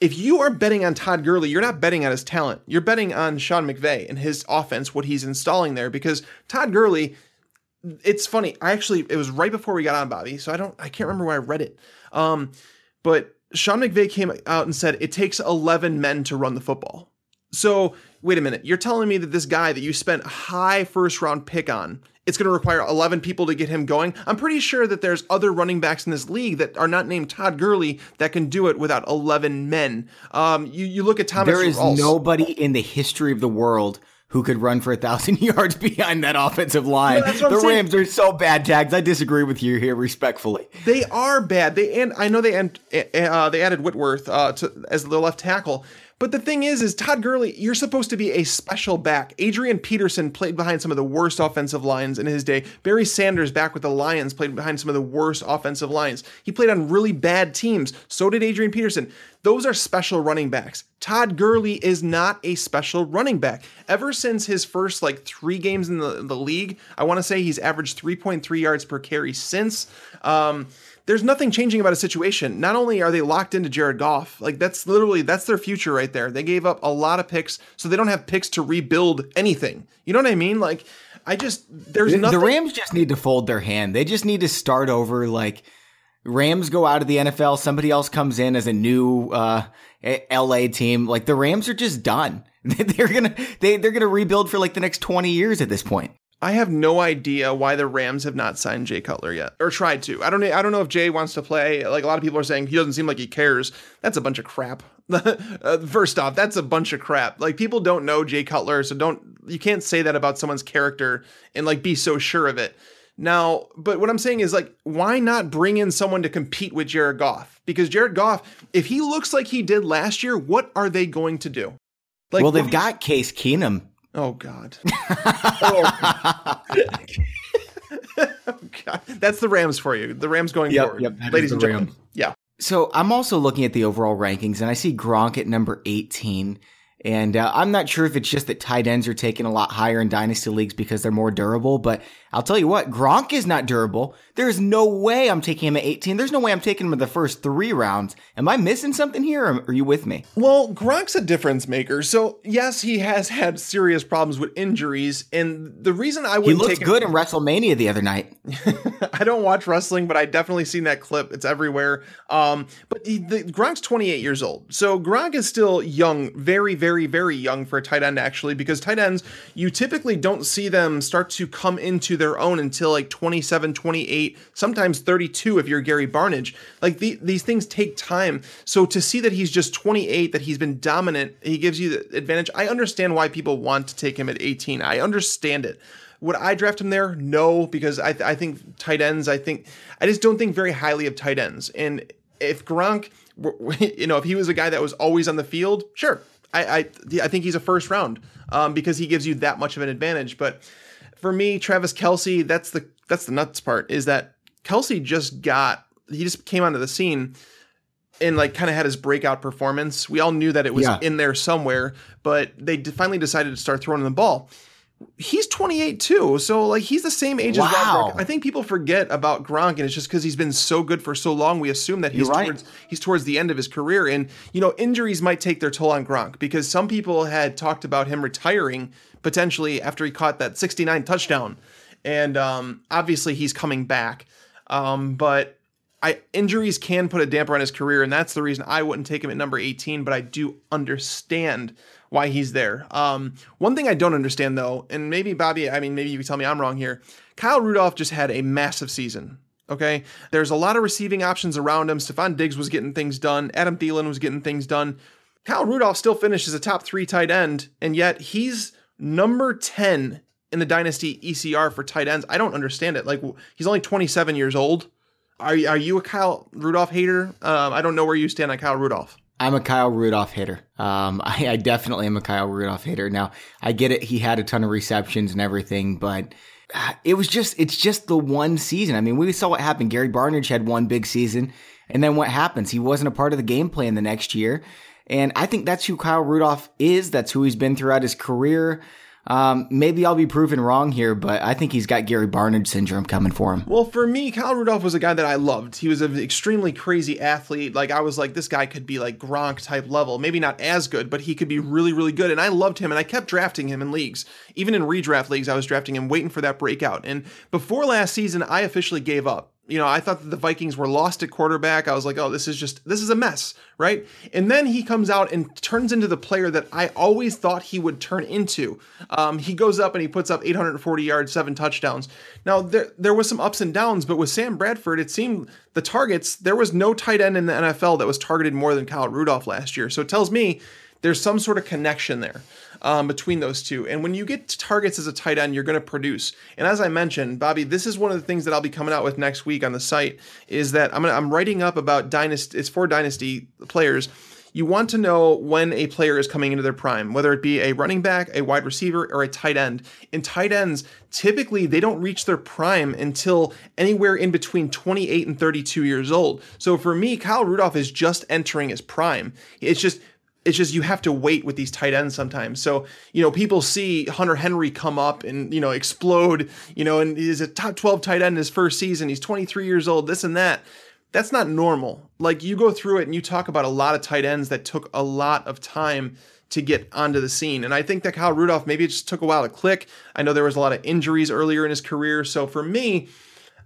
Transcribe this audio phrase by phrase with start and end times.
[0.00, 2.60] if you are betting on Todd Gurley, you're not betting on his talent.
[2.66, 5.88] You're betting on Sean McVay and his offense, what he's installing there.
[5.88, 7.16] Because Todd Gurley,
[7.82, 8.56] it's funny.
[8.60, 11.08] I actually, it was right before we got on Bobby, so I don't, I can't
[11.08, 11.78] remember where I read it.
[12.12, 12.52] Um,
[13.02, 17.12] but Sean McVay came out and said it takes 11 men to run the football.
[17.52, 18.64] So, wait a minute.
[18.64, 22.02] You're telling me that this guy that you spent a high first round pick on,
[22.26, 24.14] it's going to require 11 people to get him going?
[24.26, 27.30] I'm pretty sure that there's other running backs in this league that are not named
[27.30, 30.08] Todd Gurley that can do it without 11 men.
[30.32, 31.54] Um, you, you look at Thomas.
[31.54, 31.98] There is Rawls.
[31.98, 36.24] nobody in the history of the world who could run for a thousand yards behind
[36.24, 37.22] that offensive line.
[37.24, 38.92] Yeah, the Rams are so bad, Tags.
[38.92, 40.68] I disagree with you here, respectfully.
[40.84, 41.74] They are bad.
[41.76, 45.38] They and I know they and uh, they added Whitworth uh, to, as the left
[45.40, 45.84] tackle.
[46.18, 49.34] But the thing is, is Todd Gurley, you're supposed to be a special back.
[49.38, 52.64] Adrian Peterson played behind some of the worst offensive lines in his day.
[52.82, 56.24] Barry Sanders, back with the Lions, played behind some of the worst offensive lines.
[56.42, 57.92] He played on really bad teams.
[58.08, 59.12] So did Adrian Peterson.
[59.42, 60.84] Those are special running backs.
[61.00, 63.64] Todd Gurley is not a special running back.
[63.86, 67.42] Ever since his first like three games in the, the league, I want to say
[67.42, 69.86] he's averaged 3.3 yards per carry since.
[70.22, 70.66] Um,
[71.06, 72.60] there's nothing changing about a situation.
[72.60, 76.12] Not only are they locked into Jared Goff, like that's literally that's their future right
[76.12, 76.30] there.
[76.30, 79.86] They gave up a lot of picks, so they don't have picks to rebuild anything.
[80.04, 80.60] You know what I mean?
[80.60, 80.84] Like
[81.24, 82.40] I just there's the, nothing.
[82.40, 83.94] The Rams just need to fold their hand.
[83.94, 85.28] They just need to start over.
[85.28, 85.62] Like
[86.24, 89.64] Rams go out of the NFL, somebody else comes in as a new uh,
[90.30, 91.06] LA team.
[91.06, 92.44] Like the Rams are just done.
[92.64, 96.12] they're gonna they they're gonna rebuild for like the next twenty years at this point.
[96.42, 100.02] I have no idea why the Rams have not signed Jay Cutler yet, or tried
[100.04, 100.22] to.
[100.22, 100.44] I don't.
[100.44, 101.86] I don't know if Jay wants to play.
[101.86, 103.72] Like a lot of people are saying, he doesn't seem like he cares.
[104.02, 104.82] That's a bunch of crap.
[105.10, 107.40] uh, first off, that's a bunch of crap.
[107.40, 109.38] Like people don't know Jay Cutler, so don't.
[109.46, 111.24] You can't say that about someone's character
[111.54, 112.76] and like be so sure of it.
[113.18, 116.88] Now, but what I'm saying is like, why not bring in someone to compete with
[116.88, 117.60] Jared Goff?
[117.64, 121.38] Because Jared Goff, if he looks like he did last year, what are they going
[121.38, 121.72] to do?
[122.30, 123.82] Like, well, they've got Case Keenum
[124.16, 124.76] Oh God.
[125.62, 126.62] oh.
[128.84, 129.00] God.
[129.06, 130.14] That's the Rams for you.
[130.14, 131.02] The Rams going yep, forward.
[131.02, 131.94] Yep, ladies and gentlemen.
[132.14, 132.34] Yeah.
[132.58, 136.58] So I'm also looking at the overall rankings and I see Gronk at number 18.
[137.06, 139.70] And uh, I'm not sure if it's just that tight ends are taken a lot
[139.70, 142.02] higher in dynasty leagues because they're more durable, but
[142.32, 144.14] I'll tell you what, Gronk is not durable.
[144.34, 146.16] There's no way I'm taking him at 18.
[146.16, 148.16] There's no way I'm taking him in the first three rounds.
[148.36, 149.44] Am I missing something here?
[149.44, 150.24] Or are you with me?
[150.34, 152.02] Well, Gronk's a difference maker.
[152.02, 156.54] So yes, he has had serious problems with injuries, and the reason I would he
[156.54, 158.36] looked good him- in WrestleMania the other night.
[159.12, 161.32] I don't watch wrestling, but I definitely seen that clip.
[161.32, 162.02] It's everywhere.
[162.28, 166.95] Um, but he, the, Gronk's 28 years old, so Gronk is still young, very, very,
[167.04, 169.22] very young for a tight end actually, because tight ends
[169.54, 174.38] you typically don't see them start to come into their own until like 27, 28,
[174.54, 176.54] sometimes 32 if you're Gary Barnidge.
[176.80, 178.40] Like the, these things take time.
[178.64, 182.16] So to see that he's just 28, that he's been dominant, he gives you the
[182.16, 182.50] advantage.
[182.54, 184.80] I understand why people want to take him at 18.
[184.80, 185.80] I understand it.
[186.20, 187.14] Would I draft him there?
[187.16, 189.66] No, because I, I think tight ends, I think,
[190.00, 191.68] I just don't think very highly of tight ends.
[191.70, 193.10] And if Gronk,
[193.98, 196.22] you know, if he was a guy that was always on the field, sure.
[196.52, 196.78] I, I,
[197.22, 198.20] I think he's a first round
[198.50, 200.38] um, because he gives you that much of an advantage.
[200.38, 200.62] But
[201.16, 204.34] for me, Travis Kelce, that's the that's the nuts part is that
[204.64, 207.34] Kelce just got he just came onto the scene
[208.20, 210.08] and like kind of had his breakout performance.
[210.08, 210.98] We all knew that it was yeah.
[211.02, 214.48] in there somewhere, but they finally decided to start throwing the ball.
[215.18, 217.66] He's 28 too, so like he's the same age wow.
[217.66, 218.20] as Rob Gronk.
[218.20, 221.14] I think people forget about Gronk, and it's just because he's been so good for
[221.14, 221.60] so long.
[221.60, 222.46] We assume that he's right.
[222.46, 225.70] towards he's towards the end of his career, and you know injuries might take their
[225.70, 228.92] toll on Gronk because some people had talked about him retiring
[229.22, 231.56] potentially after he caught that 69 touchdown.
[232.04, 234.26] And um, obviously he's coming back.
[234.68, 235.58] Um, but
[236.02, 239.06] I, injuries can put a damper on his career, and that's the reason I wouldn't
[239.06, 241.74] take him at number 18, but I do understand
[242.10, 242.86] why he's there.
[242.90, 246.26] Um, one thing I don't understand though, and maybe Bobby, I mean, maybe you can
[246.26, 247.02] tell me I'm wrong here.
[247.36, 249.38] Kyle Rudolph just had a massive season.
[249.68, 250.04] Okay.
[250.30, 251.98] There's a lot of receiving options around him.
[251.98, 253.50] Stefon Diggs was getting things done.
[253.54, 254.98] Adam Thielen was getting things done.
[255.44, 260.20] Kyle Rudolph still finished as a top three tight end, and yet he's number 10
[260.52, 262.24] in the dynasty ECR for tight ends.
[262.28, 263.06] I don't understand it.
[263.06, 263.22] Like
[263.54, 264.88] he's only 27 years old.
[265.38, 267.34] Are are you a Kyle Rudolph hater?
[267.42, 269.18] Um, I don't know where you stand on Kyle Rudolph.
[269.38, 270.60] I'm a Kyle Rudolph hitter.
[270.78, 273.10] Um, I, I, definitely am a Kyle Rudolph hitter.
[273.10, 273.32] Now
[273.62, 276.34] I get it; he had a ton of receptions and everything, but
[276.74, 278.96] uh, it was just it's just the one season.
[278.96, 279.90] I mean, we saw what happened.
[279.90, 281.52] Gary Barnidge had one big season,
[281.88, 282.70] and then what happens?
[282.70, 284.62] He wasn't a part of the game plan the next year.
[285.08, 287.12] And I think that's who Kyle Rudolph is.
[287.12, 288.82] That's who he's been throughout his career.
[289.26, 293.04] Um, maybe I'll be proven wrong here, but I think he's got Gary Barnidge syndrome
[293.04, 293.64] coming for him.
[293.66, 295.76] Well, for me, Kyle Rudolph was a guy that I loved.
[295.76, 297.74] He was an extremely crazy athlete.
[297.74, 300.18] Like I was like, this guy could be like Gronk type level.
[300.18, 302.30] Maybe not as good, but he could be really, really good.
[302.30, 304.24] And I loved him, and I kept drafting him in leagues.
[304.54, 307.04] Even in redraft leagues, I was drafting him, waiting for that breakout.
[307.04, 310.76] And before last season, I officially gave up You know, I thought that the Vikings
[310.76, 311.88] were lost at quarterback.
[311.88, 314.06] I was like, oh, this is just, this is a mess, right?
[314.32, 317.78] And then he comes out and turns into the player that I always thought he
[317.78, 318.78] would turn into.
[319.10, 322.08] Um, he goes up and he puts up 840 yards, seven touchdowns.
[322.44, 325.82] Now, there, there was some ups and downs, but with Sam Bradford, it seemed the
[325.82, 329.08] targets, there was no tight end in the NFL that was targeted more than Kyle
[329.08, 329.90] Rudolph last year.
[329.90, 330.60] So it tells me
[331.02, 332.42] there's some sort of connection there
[332.82, 333.86] um, between those two.
[333.88, 336.32] And when you get to targets as a tight end, you're going to produce.
[336.56, 338.94] And as I mentioned, Bobby, this is one of the things that I'll be coming
[338.94, 340.18] out with next week on the site
[340.48, 342.58] is that I'm gonna, I'm writing up about dynasty.
[342.58, 344.08] It's for dynasty players.
[344.52, 347.60] You want to know when a player is coming into their prime, whether it be
[347.60, 349.82] a running back, a wide receiver, or a tight end.
[350.12, 355.38] In tight ends, typically they don't reach their prime until anywhere in between 28 and
[355.38, 356.42] 32 years old.
[356.56, 359.34] So for me, Kyle Rudolph is just entering his prime.
[359.60, 360.00] It's just
[360.46, 362.62] it's just you have to wait with these tight ends sometimes.
[362.62, 367.00] So, you know, people see Hunter Henry come up and, you know, explode, you know,
[367.00, 369.08] and he's a top 12 tight end in his first season.
[369.08, 370.62] He's 23 years old, this and that.
[371.10, 372.10] That's not normal.
[372.18, 374.64] Like you go through it and you talk about a lot of tight ends that
[374.64, 376.16] took a lot of time
[376.50, 377.64] to get onto the scene.
[377.64, 379.88] And I think that Kyle Rudolph, maybe it just took a while to click.
[380.14, 382.22] I know there was a lot of injuries earlier in his career.
[382.22, 383.08] So for me,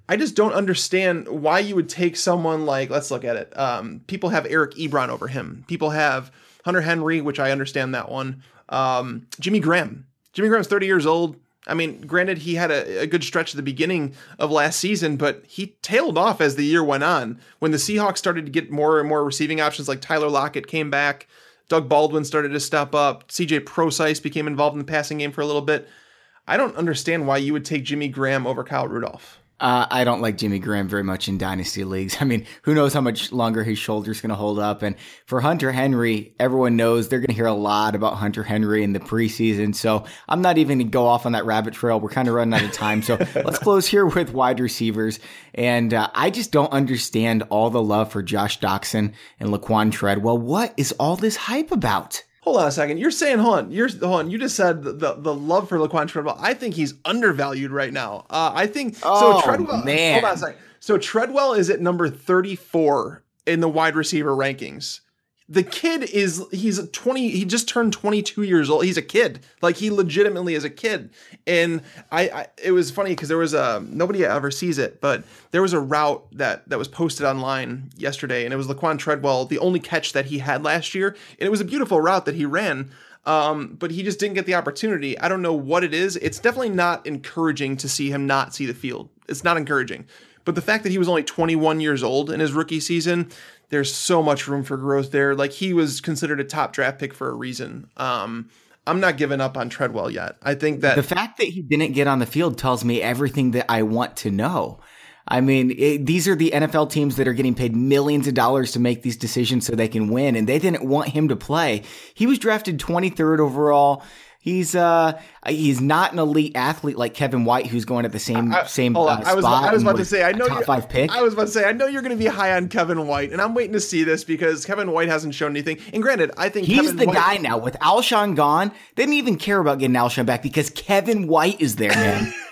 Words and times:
I 0.09 0.16
just 0.16 0.35
don't 0.35 0.55
understand 0.55 1.28
why 1.28 1.59
you 1.59 1.74
would 1.74 1.91
take 1.91 2.16
someone 2.16 2.64
like, 2.64 2.89
let's 2.89 3.11
look 3.11 3.24
at 3.24 3.37
it. 3.37 3.57
Um, 3.59 4.01
people 4.07 4.31
have 4.31 4.47
Eric 4.47 4.76
Ebron 4.76 5.09
over 5.09 5.28
him. 5.28 5.64
People 5.68 5.91
have 5.91 6.33
Hunter 6.64 6.80
Henry, 6.80 7.20
which 7.20 7.40
I 7.40 7.50
understand 7.50 7.94
that 7.94 8.11
one. 8.11 8.42
Um, 8.68 9.26
Jimmy 9.38 9.61
Graham. 9.61 10.06
Jimmy 10.32 10.48
Graham's 10.48 10.68
30 10.68 10.86
years 10.86 11.06
old. 11.06 11.36
I 11.66 11.74
mean, 11.74 12.00
granted, 12.02 12.38
he 12.38 12.54
had 12.54 12.70
a, 12.70 13.02
a, 13.02 13.06
good 13.06 13.22
stretch 13.22 13.52
at 13.52 13.56
the 13.56 13.62
beginning 13.62 14.14
of 14.38 14.50
last 14.50 14.80
season, 14.80 15.16
but 15.16 15.44
he 15.46 15.76
tailed 15.82 16.16
off 16.16 16.40
as 16.40 16.56
the 16.56 16.64
year 16.64 16.82
went 16.82 17.04
on. 17.04 17.38
When 17.58 17.70
the 17.70 17.76
Seahawks 17.76 18.18
started 18.18 18.46
to 18.46 18.52
get 18.52 18.70
more 18.70 18.98
and 18.98 19.08
more 19.08 19.24
receiving 19.24 19.61
options, 19.61 19.86
like 19.86 20.00
Tyler 20.00 20.28
Lockett 20.28 20.66
came 20.66 20.90
back, 20.90 21.26
Doug 21.68 21.88
Baldwin 21.88 22.24
started 22.24 22.50
to 22.50 22.61
step 22.61 22.94
up, 22.94 23.28
CJ 23.28 23.66
Prosise 23.66 24.20
became 24.20 24.46
involved 24.46 24.74
in 24.74 24.78
the 24.78 24.84
passing 24.84 25.18
game 25.18 25.32
for 25.32 25.42
a 25.42 25.46
little 25.46 25.62
bit. 25.62 25.88
I 26.48 26.56
don't 26.56 26.76
understand 26.76 27.26
why 27.26 27.36
you 27.36 27.52
would 27.52 27.64
take 27.64 27.84
Jimmy 27.84 28.08
Graham 28.08 28.46
over 28.46 28.64
Kyle 28.64 28.88
Rudolph. 28.88 29.39
Uh, 29.61 29.86
I 29.90 30.04
don't 30.04 30.22
like 30.22 30.38
Jimmy 30.38 30.58
Graham 30.58 30.88
very 30.88 31.04
much 31.04 31.28
in 31.28 31.36
dynasty 31.36 31.84
leagues. 31.84 32.16
I 32.20 32.24
mean, 32.24 32.46
who 32.62 32.74
knows 32.74 32.94
how 32.94 33.02
much 33.02 33.30
longer 33.30 33.62
his 33.62 33.78
shoulder's 33.78 34.20
going 34.20 34.30
to 34.30 34.36
hold 34.36 34.58
up? 34.58 34.82
And 34.82 34.96
for 35.26 35.40
Hunter 35.40 35.70
Henry, 35.70 36.34
everyone 36.40 36.76
knows 36.76 37.08
they're 37.08 37.18
going 37.18 37.28
to 37.28 37.34
hear 37.34 37.46
a 37.46 37.52
lot 37.52 37.94
about 37.94 38.14
Hunter 38.14 38.42
Henry 38.42 38.82
in 38.82 38.94
the 38.94 39.00
preseason. 39.00 39.74
So 39.74 40.04
I'm 40.28 40.40
not 40.40 40.56
even 40.56 40.78
going 40.78 40.88
to 40.88 40.90
go 40.90 41.06
off 41.06 41.26
on 41.26 41.32
that 41.32 41.44
rabbit 41.44 41.74
trail. 41.74 42.00
We're 42.00 42.08
kind 42.08 42.28
of 42.28 42.34
running 42.34 42.54
out 42.54 42.64
of 42.64 42.72
time. 42.72 43.02
So 43.02 43.16
let's 43.34 43.58
close 43.58 43.86
here 43.86 44.06
with 44.06 44.32
wide 44.32 44.61
receivers. 44.61 45.20
And 45.54 45.92
uh, 45.92 46.08
I 46.14 46.30
just 46.30 46.52
don't 46.52 46.72
understand 46.72 47.42
all 47.50 47.68
the 47.68 47.82
love 47.82 48.11
for 48.11 48.22
Josh 48.22 48.61
Doctson 48.61 49.12
and 49.38 49.50
Laquan 49.50 49.92
Treadwell. 49.92 50.38
What 50.38 50.72
is 50.76 50.92
all 50.92 51.16
this 51.16 51.36
hype 51.36 51.70
about? 51.70 52.22
Hold 52.43 52.57
on 52.57 52.68
a 52.68 52.72
second. 52.72 52.99
You're 52.99 53.11
saying, 53.11 53.38
hold 53.38 53.59
on. 53.59 53.70
You're 53.70 53.88
hold 53.88 54.20
on. 54.20 54.30
You 54.30 54.38
just 54.38 54.57
said 54.57 54.82
the, 54.82 54.93
the, 54.93 55.14
the 55.14 55.34
love 55.34 55.68
for 55.68 55.78
Laquan 55.78 56.09
Treadwell. 56.09 56.38
I 56.41 56.55
think 56.55 56.74
he's 56.74 56.95
undervalued 57.05 57.70
right 57.70 57.93
now. 57.93 58.24
Uh, 58.30 58.53
I 58.55 58.66
think 58.66 58.97
oh, 59.03 59.41
so. 59.41 59.47
Treadwell. 59.47 59.84
Man. 59.84 60.14
Hold 60.14 60.24
on 60.24 60.34
a 60.34 60.38
second. 60.38 60.59
So 60.80 60.97
Treadwell 60.97 61.53
is 61.53 61.68
at 61.68 61.80
number 61.80 62.09
34 62.09 63.22
in 63.47 63.61
the 63.61 63.68
wide 63.68 63.95
receiver 63.95 64.30
rankings 64.30 65.01
the 65.51 65.64
kid 65.64 66.05
is 66.05 66.42
he's 66.53 66.88
20 66.88 67.28
he 67.30 67.44
just 67.44 67.68
turned 67.68 67.92
22 67.92 68.42
years 68.42 68.70
old 68.70 68.84
he's 68.84 68.96
a 68.96 69.03
kid 69.03 69.40
like 69.61 69.76
he 69.76 69.90
legitimately 69.90 70.55
is 70.55 70.64
a 70.64 70.70
kid 70.70 71.11
and 71.46 71.82
i, 72.12 72.22
I 72.22 72.46
it 72.62 72.70
was 72.70 72.90
funny 72.90 73.11
because 73.11 73.28
there 73.28 73.36
was 73.36 73.53
a 73.53 73.84
nobody 73.86 74.24
ever 74.24 74.51
sees 74.51 74.78
it 74.78 75.01
but 75.01 75.24
there 75.51 75.61
was 75.61 75.72
a 75.72 75.80
route 75.80 76.24
that 76.32 76.68
that 76.68 76.78
was 76.78 76.88
posted 76.88 77.26
online 77.26 77.90
yesterday 77.96 78.44
and 78.44 78.55
it 78.55 78.57
was 78.57 78.68
laquan 78.68 78.98
treadwell 78.98 79.44
the 79.44 79.59
only 79.59 79.80
catch 79.80 80.12
that 80.12 80.26
he 80.26 80.38
had 80.38 80.62
last 80.62 80.94
year 80.94 81.09
and 81.09 81.46
it 81.46 81.51
was 81.51 81.61
a 81.61 81.64
beautiful 81.64 82.01
route 82.01 82.24
that 82.24 82.36
he 82.36 82.46
ran 82.46 82.90
um, 83.26 83.76
but 83.78 83.90
he 83.90 84.03
just 84.03 84.18
didn't 84.18 84.34
get 84.36 84.46
the 84.46 84.55
opportunity. 84.55 85.18
I 85.18 85.28
don't 85.28 85.42
know 85.42 85.53
what 85.53 85.84
it 85.84 85.92
is. 85.92 86.16
It's 86.16 86.38
definitely 86.38 86.70
not 86.70 87.07
encouraging 87.07 87.76
to 87.76 87.88
see 87.88 88.11
him 88.11 88.26
not 88.26 88.55
see 88.55 88.64
the 88.64 88.72
field. 88.72 89.11
It's 89.28 89.44
not 89.44 89.59
encouraging. 89.59 90.07
But 90.44 90.55
the 90.55 90.62
fact 90.62 90.84
that 90.84 90.90
he 90.90 90.98
was 90.98 91.09
only 91.09 91.22
21 91.22 91.80
years 91.80 92.03
old 92.03 92.30
in 92.30 92.40
his 92.40 92.53
rookie 92.53 92.80
season, 92.80 93.30
there's 93.70 93.92
so 93.92 94.22
much 94.22 94.46
room 94.46 94.62
for 94.62 94.76
growth 94.76 95.10
there. 95.10 95.34
Like 95.34 95.52
he 95.52 95.72
was 95.72 96.00
considered 96.00 96.40
a 96.40 96.44
top 96.44 96.72
draft 96.72 96.98
pick 96.98 97.14
for 97.14 97.28
a 97.28 97.34
reason. 97.34 97.88
Um, 97.96 98.50
I'm 98.86 99.00
not 99.00 99.16
giving 99.16 99.40
up 99.40 99.56
on 99.56 99.68
Treadwell 99.68 100.10
yet. 100.10 100.36
I 100.42 100.54
think 100.54 100.80
that 100.80 100.96
the 100.96 101.02
fact 101.02 101.38
that 101.38 101.48
he 101.48 101.62
didn't 101.62 101.92
get 101.92 102.06
on 102.06 102.18
the 102.18 102.26
field 102.26 102.58
tells 102.58 102.84
me 102.84 103.00
everything 103.00 103.52
that 103.52 103.66
I 103.68 103.82
want 103.82 104.16
to 104.18 104.30
know. 104.30 104.80
I 105.28 105.40
mean, 105.40 105.70
it, 105.78 106.06
these 106.06 106.26
are 106.26 106.34
the 106.34 106.50
NFL 106.50 106.90
teams 106.90 107.16
that 107.16 107.28
are 107.28 107.32
getting 107.32 107.54
paid 107.54 107.76
millions 107.76 108.26
of 108.26 108.34
dollars 108.34 108.72
to 108.72 108.80
make 108.80 109.02
these 109.02 109.16
decisions 109.16 109.64
so 109.64 109.76
they 109.76 109.86
can 109.86 110.08
win, 110.08 110.34
and 110.34 110.48
they 110.48 110.58
didn't 110.58 110.84
want 110.84 111.10
him 111.10 111.28
to 111.28 111.36
play. 111.36 111.82
He 112.14 112.26
was 112.26 112.38
drafted 112.38 112.78
23rd 112.78 113.38
overall. 113.38 114.02
He's 114.43 114.74
uh 114.74 115.20
he's 115.47 115.82
not 115.82 116.14
an 116.14 116.18
elite 116.18 116.53
athlete 116.55 116.97
like 116.97 117.12
Kevin 117.12 117.45
White, 117.45 117.66
who's 117.66 117.84
going 117.84 118.07
at 118.07 118.12
the 118.12 118.18
same 118.18 118.55
I, 118.55 118.64
same 118.64 118.97
uh, 118.97 119.05
I 119.05 119.34
was, 119.34 119.45
I 119.45 119.70
was 119.70 119.82
about 119.82 119.99
to 119.99 120.05
say 120.07 120.22
I 120.22 120.32
know 120.32 120.49
top 120.49 120.64
five 120.64 120.88
pick. 120.88 121.11
I 121.11 121.20
was 121.20 121.34
about 121.34 121.49
to 121.49 121.53
say 121.53 121.68
I 121.68 121.72
know 121.72 121.86
you're 121.86 122.01
going 122.01 122.16
to 122.16 122.18
be 122.18 122.24
high 122.24 122.57
on 122.57 122.70
Kevin 122.70 123.07
White, 123.07 123.32
and 123.32 123.43
I'm 123.43 123.53
waiting 123.53 123.74
to 123.74 123.80
see 123.80 124.03
this 124.03 124.24
because 124.24 124.64
Kevin 124.64 124.93
White 124.93 125.09
hasn't 125.09 125.34
shown 125.34 125.51
anything. 125.51 125.78
And 125.93 126.03
granted, 126.03 126.30
I 126.38 126.49
think 126.49 126.66
he's 126.66 126.80
Kevin 126.80 126.97
the 126.97 127.07
White, 127.07 127.16
guy 127.16 127.36
now 127.36 127.59
with 127.59 127.78
Alshon 127.80 128.34
gone. 128.34 128.72
They 128.95 129.03
didn't 129.03 129.16
even 129.16 129.36
care 129.36 129.61
about 129.61 129.78
getting 129.78 129.95
Alshon 129.95 130.24
back 130.24 130.43
because 130.43 130.70
Kevin 130.70 131.26
White 131.26 131.61
is 131.61 131.76
there, 131.76 131.91
man. 131.91 132.32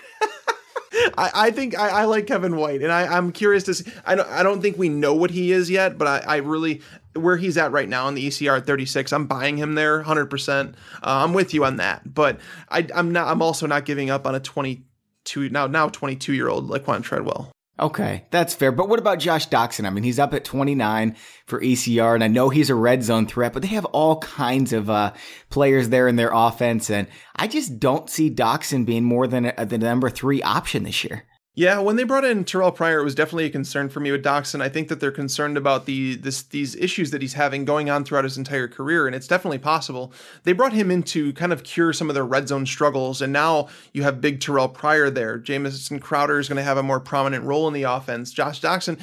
I, 1.17 1.31
I, 1.33 1.51
think 1.51 1.77
I, 1.77 1.89
I, 1.89 2.05
like 2.05 2.27
Kevin 2.27 2.55
White, 2.55 2.81
and 2.81 2.91
I, 2.91 3.17
am 3.17 3.31
curious 3.31 3.63
to 3.63 3.73
see. 3.73 3.91
I 4.05 4.15
don't, 4.15 4.29
I 4.29 4.43
don't 4.43 4.61
think 4.61 4.77
we 4.77 4.89
know 4.89 5.13
what 5.13 5.31
he 5.31 5.51
is 5.51 5.69
yet, 5.69 5.97
but 5.97 6.07
I, 6.07 6.35
I 6.35 6.37
really 6.37 6.81
where 7.13 7.37
he's 7.37 7.57
at 7.57 7.71
right 7.71 7.89
now 7.89 8.07
in 8.07 8.15
the 8.15 8.27
ECR 8.27 8.57
at 8.57 8.67
36, 8.67 9.11
I'm 9.11 9.25
buying 9.25 9.57
him 9.57 9.75
there 9.75 10.03
100%. 10.03 10.69
Uh, 10.69 10.73
I'm 11.01 11.33
with 11.33 11.53
you 11.53 11.65
on 11.65 11.77
that, 11.77 12.13
but 12.13 12.39
I, 12.69 12.87
I'm 12.93 13.11
not. 13.11 13.27
I'm 13.27 13.41
also 13.41 13.67
not 13.67 13.85
giving 13.85 14.09
up 14.09 14.27
on 14.27 14.35
a 14.35 14.39
22 14.39 15.49
now 15.49 15.67
now 15.67 15.89
22 15.89 16.33
year 16.33 16.49
old 16.49 16.69
Laquan 16.69 17.03
Treadwell. 17.03 17.51
Okay, 17.79 18.25
that's 18.29 18.53
fair. 18.53 18.73
But 18.73 18.89
what 18.89 18.99
about 18.99 19.19
Josh 19.19 19.47
Doctson? 19.47 19.85
I 19.85 19.89
mean, 19.89 20.03
he's 20.03 20.19
up 20.19 20.33
at 20.33 20.43
29 20.43 21.15
for 21.45 21.61
ECR, 21.61 22.13
and 22.13 22.23
I 22.23 22.27
know 22.27 22.49
he's 22.49 22.69
a 22.69 22.75
red 22.75 23.03
zone 23.03 23.25
threat, 23.25 23.53
but 23.53 23.61
they 23.61 23.69
have 23.69 23.85
all 23.85 24.19
kinds 24.19 24.73
of 24.73 24.89
uh, 24.89 25.13
players 25.49 25.87
there 25.87 26.09
in 26.09 26.17
their 26.17 26.31
offense, 26.33 26.89
and 26.89 27.07
I 27.37 27.47
just 27.47 27.79
don't 27.79 28.09
see 28.09 28.29
Doctson 28.29 28.85
being 28.85 29.05
more 29.05 29.27
than 29.27 29.53
a, 29.57 29.65
the 29.65 29.77
number 29.77 30.09
three 30.09 30.41
option 30.41 30.83
this 30.83 31.05
year. 31.05 31.23
Yeah, 31.59 31.79
when 31.79 31.97
they 31.97 32.05
brought 32.05 32.23
in 32.23 32.45
Terrell 32.45 32.71
Pryor, 32.71 33.01
it 33.01 33.03
was 33.03 33.15
definitely 33.15 33.43
a 33.43 33.49
concern 33.49 33.89
for 33.89 33.99
me 33.99 34.13
with 34.13 34.23
Doctson. 34.23 34.61
I 34.61 34.69
think 34.69 34.87
that 34.87 35.01
they're 35.01 35.11
concerned 35.11 35.57
about 35.57 35.87
the 35.87 36.15
this 36.15 36.41
these 36.41 36.73
issues 36.77 37.11
that 37.11 37.21
he's 37.21 37.33
having 37.33 37.65
going 37.65 37.89
on 37.89 38.05
throughout 38.05 38.23
his 38.23 38.37
entire 38.37 38.69
career, 38.69 39.05
and 39.05 39.13
it's 39.13 39.27
definitely 39.27 39.57
possible. 39.57 40.13
They 40.43 40.53
brought 40.53 40.71
him 40.71 40.89
in 40.89 41.03
to 41.03 41.33
kind 41.33 41.51
of 41.51 41.65
cure 41.65 41.91
some 41.91 42.07
of 42.07 42.13
their 42.13 42.23
red 42.23 42.47
zone 42.47 42.65
struggles, 42.65 43.21
and 43.21 43.33
now 43.33 43.67
you 43.91 44.03
have 44.03 44.21
big 44.21 44.39
Terrell 44.39 44.69
Pryor 44.69 45.09
there. 45.09 45.37
Jamison 45.37 45.99
Crowder 45.99 46.39
is 46.39 46.47
going 46.47 46.55
to 46.55 46.63
have 46.63 46.77
a 46.77 46.81
more 46.81 47.01
prominent 47.01 47.43
role 47.43 47.67
in 47.67 47.73
the 47.73 47.83
offense. 47.83 48.31
Josh 48.31 48.61
Doctson, 48.61 48.97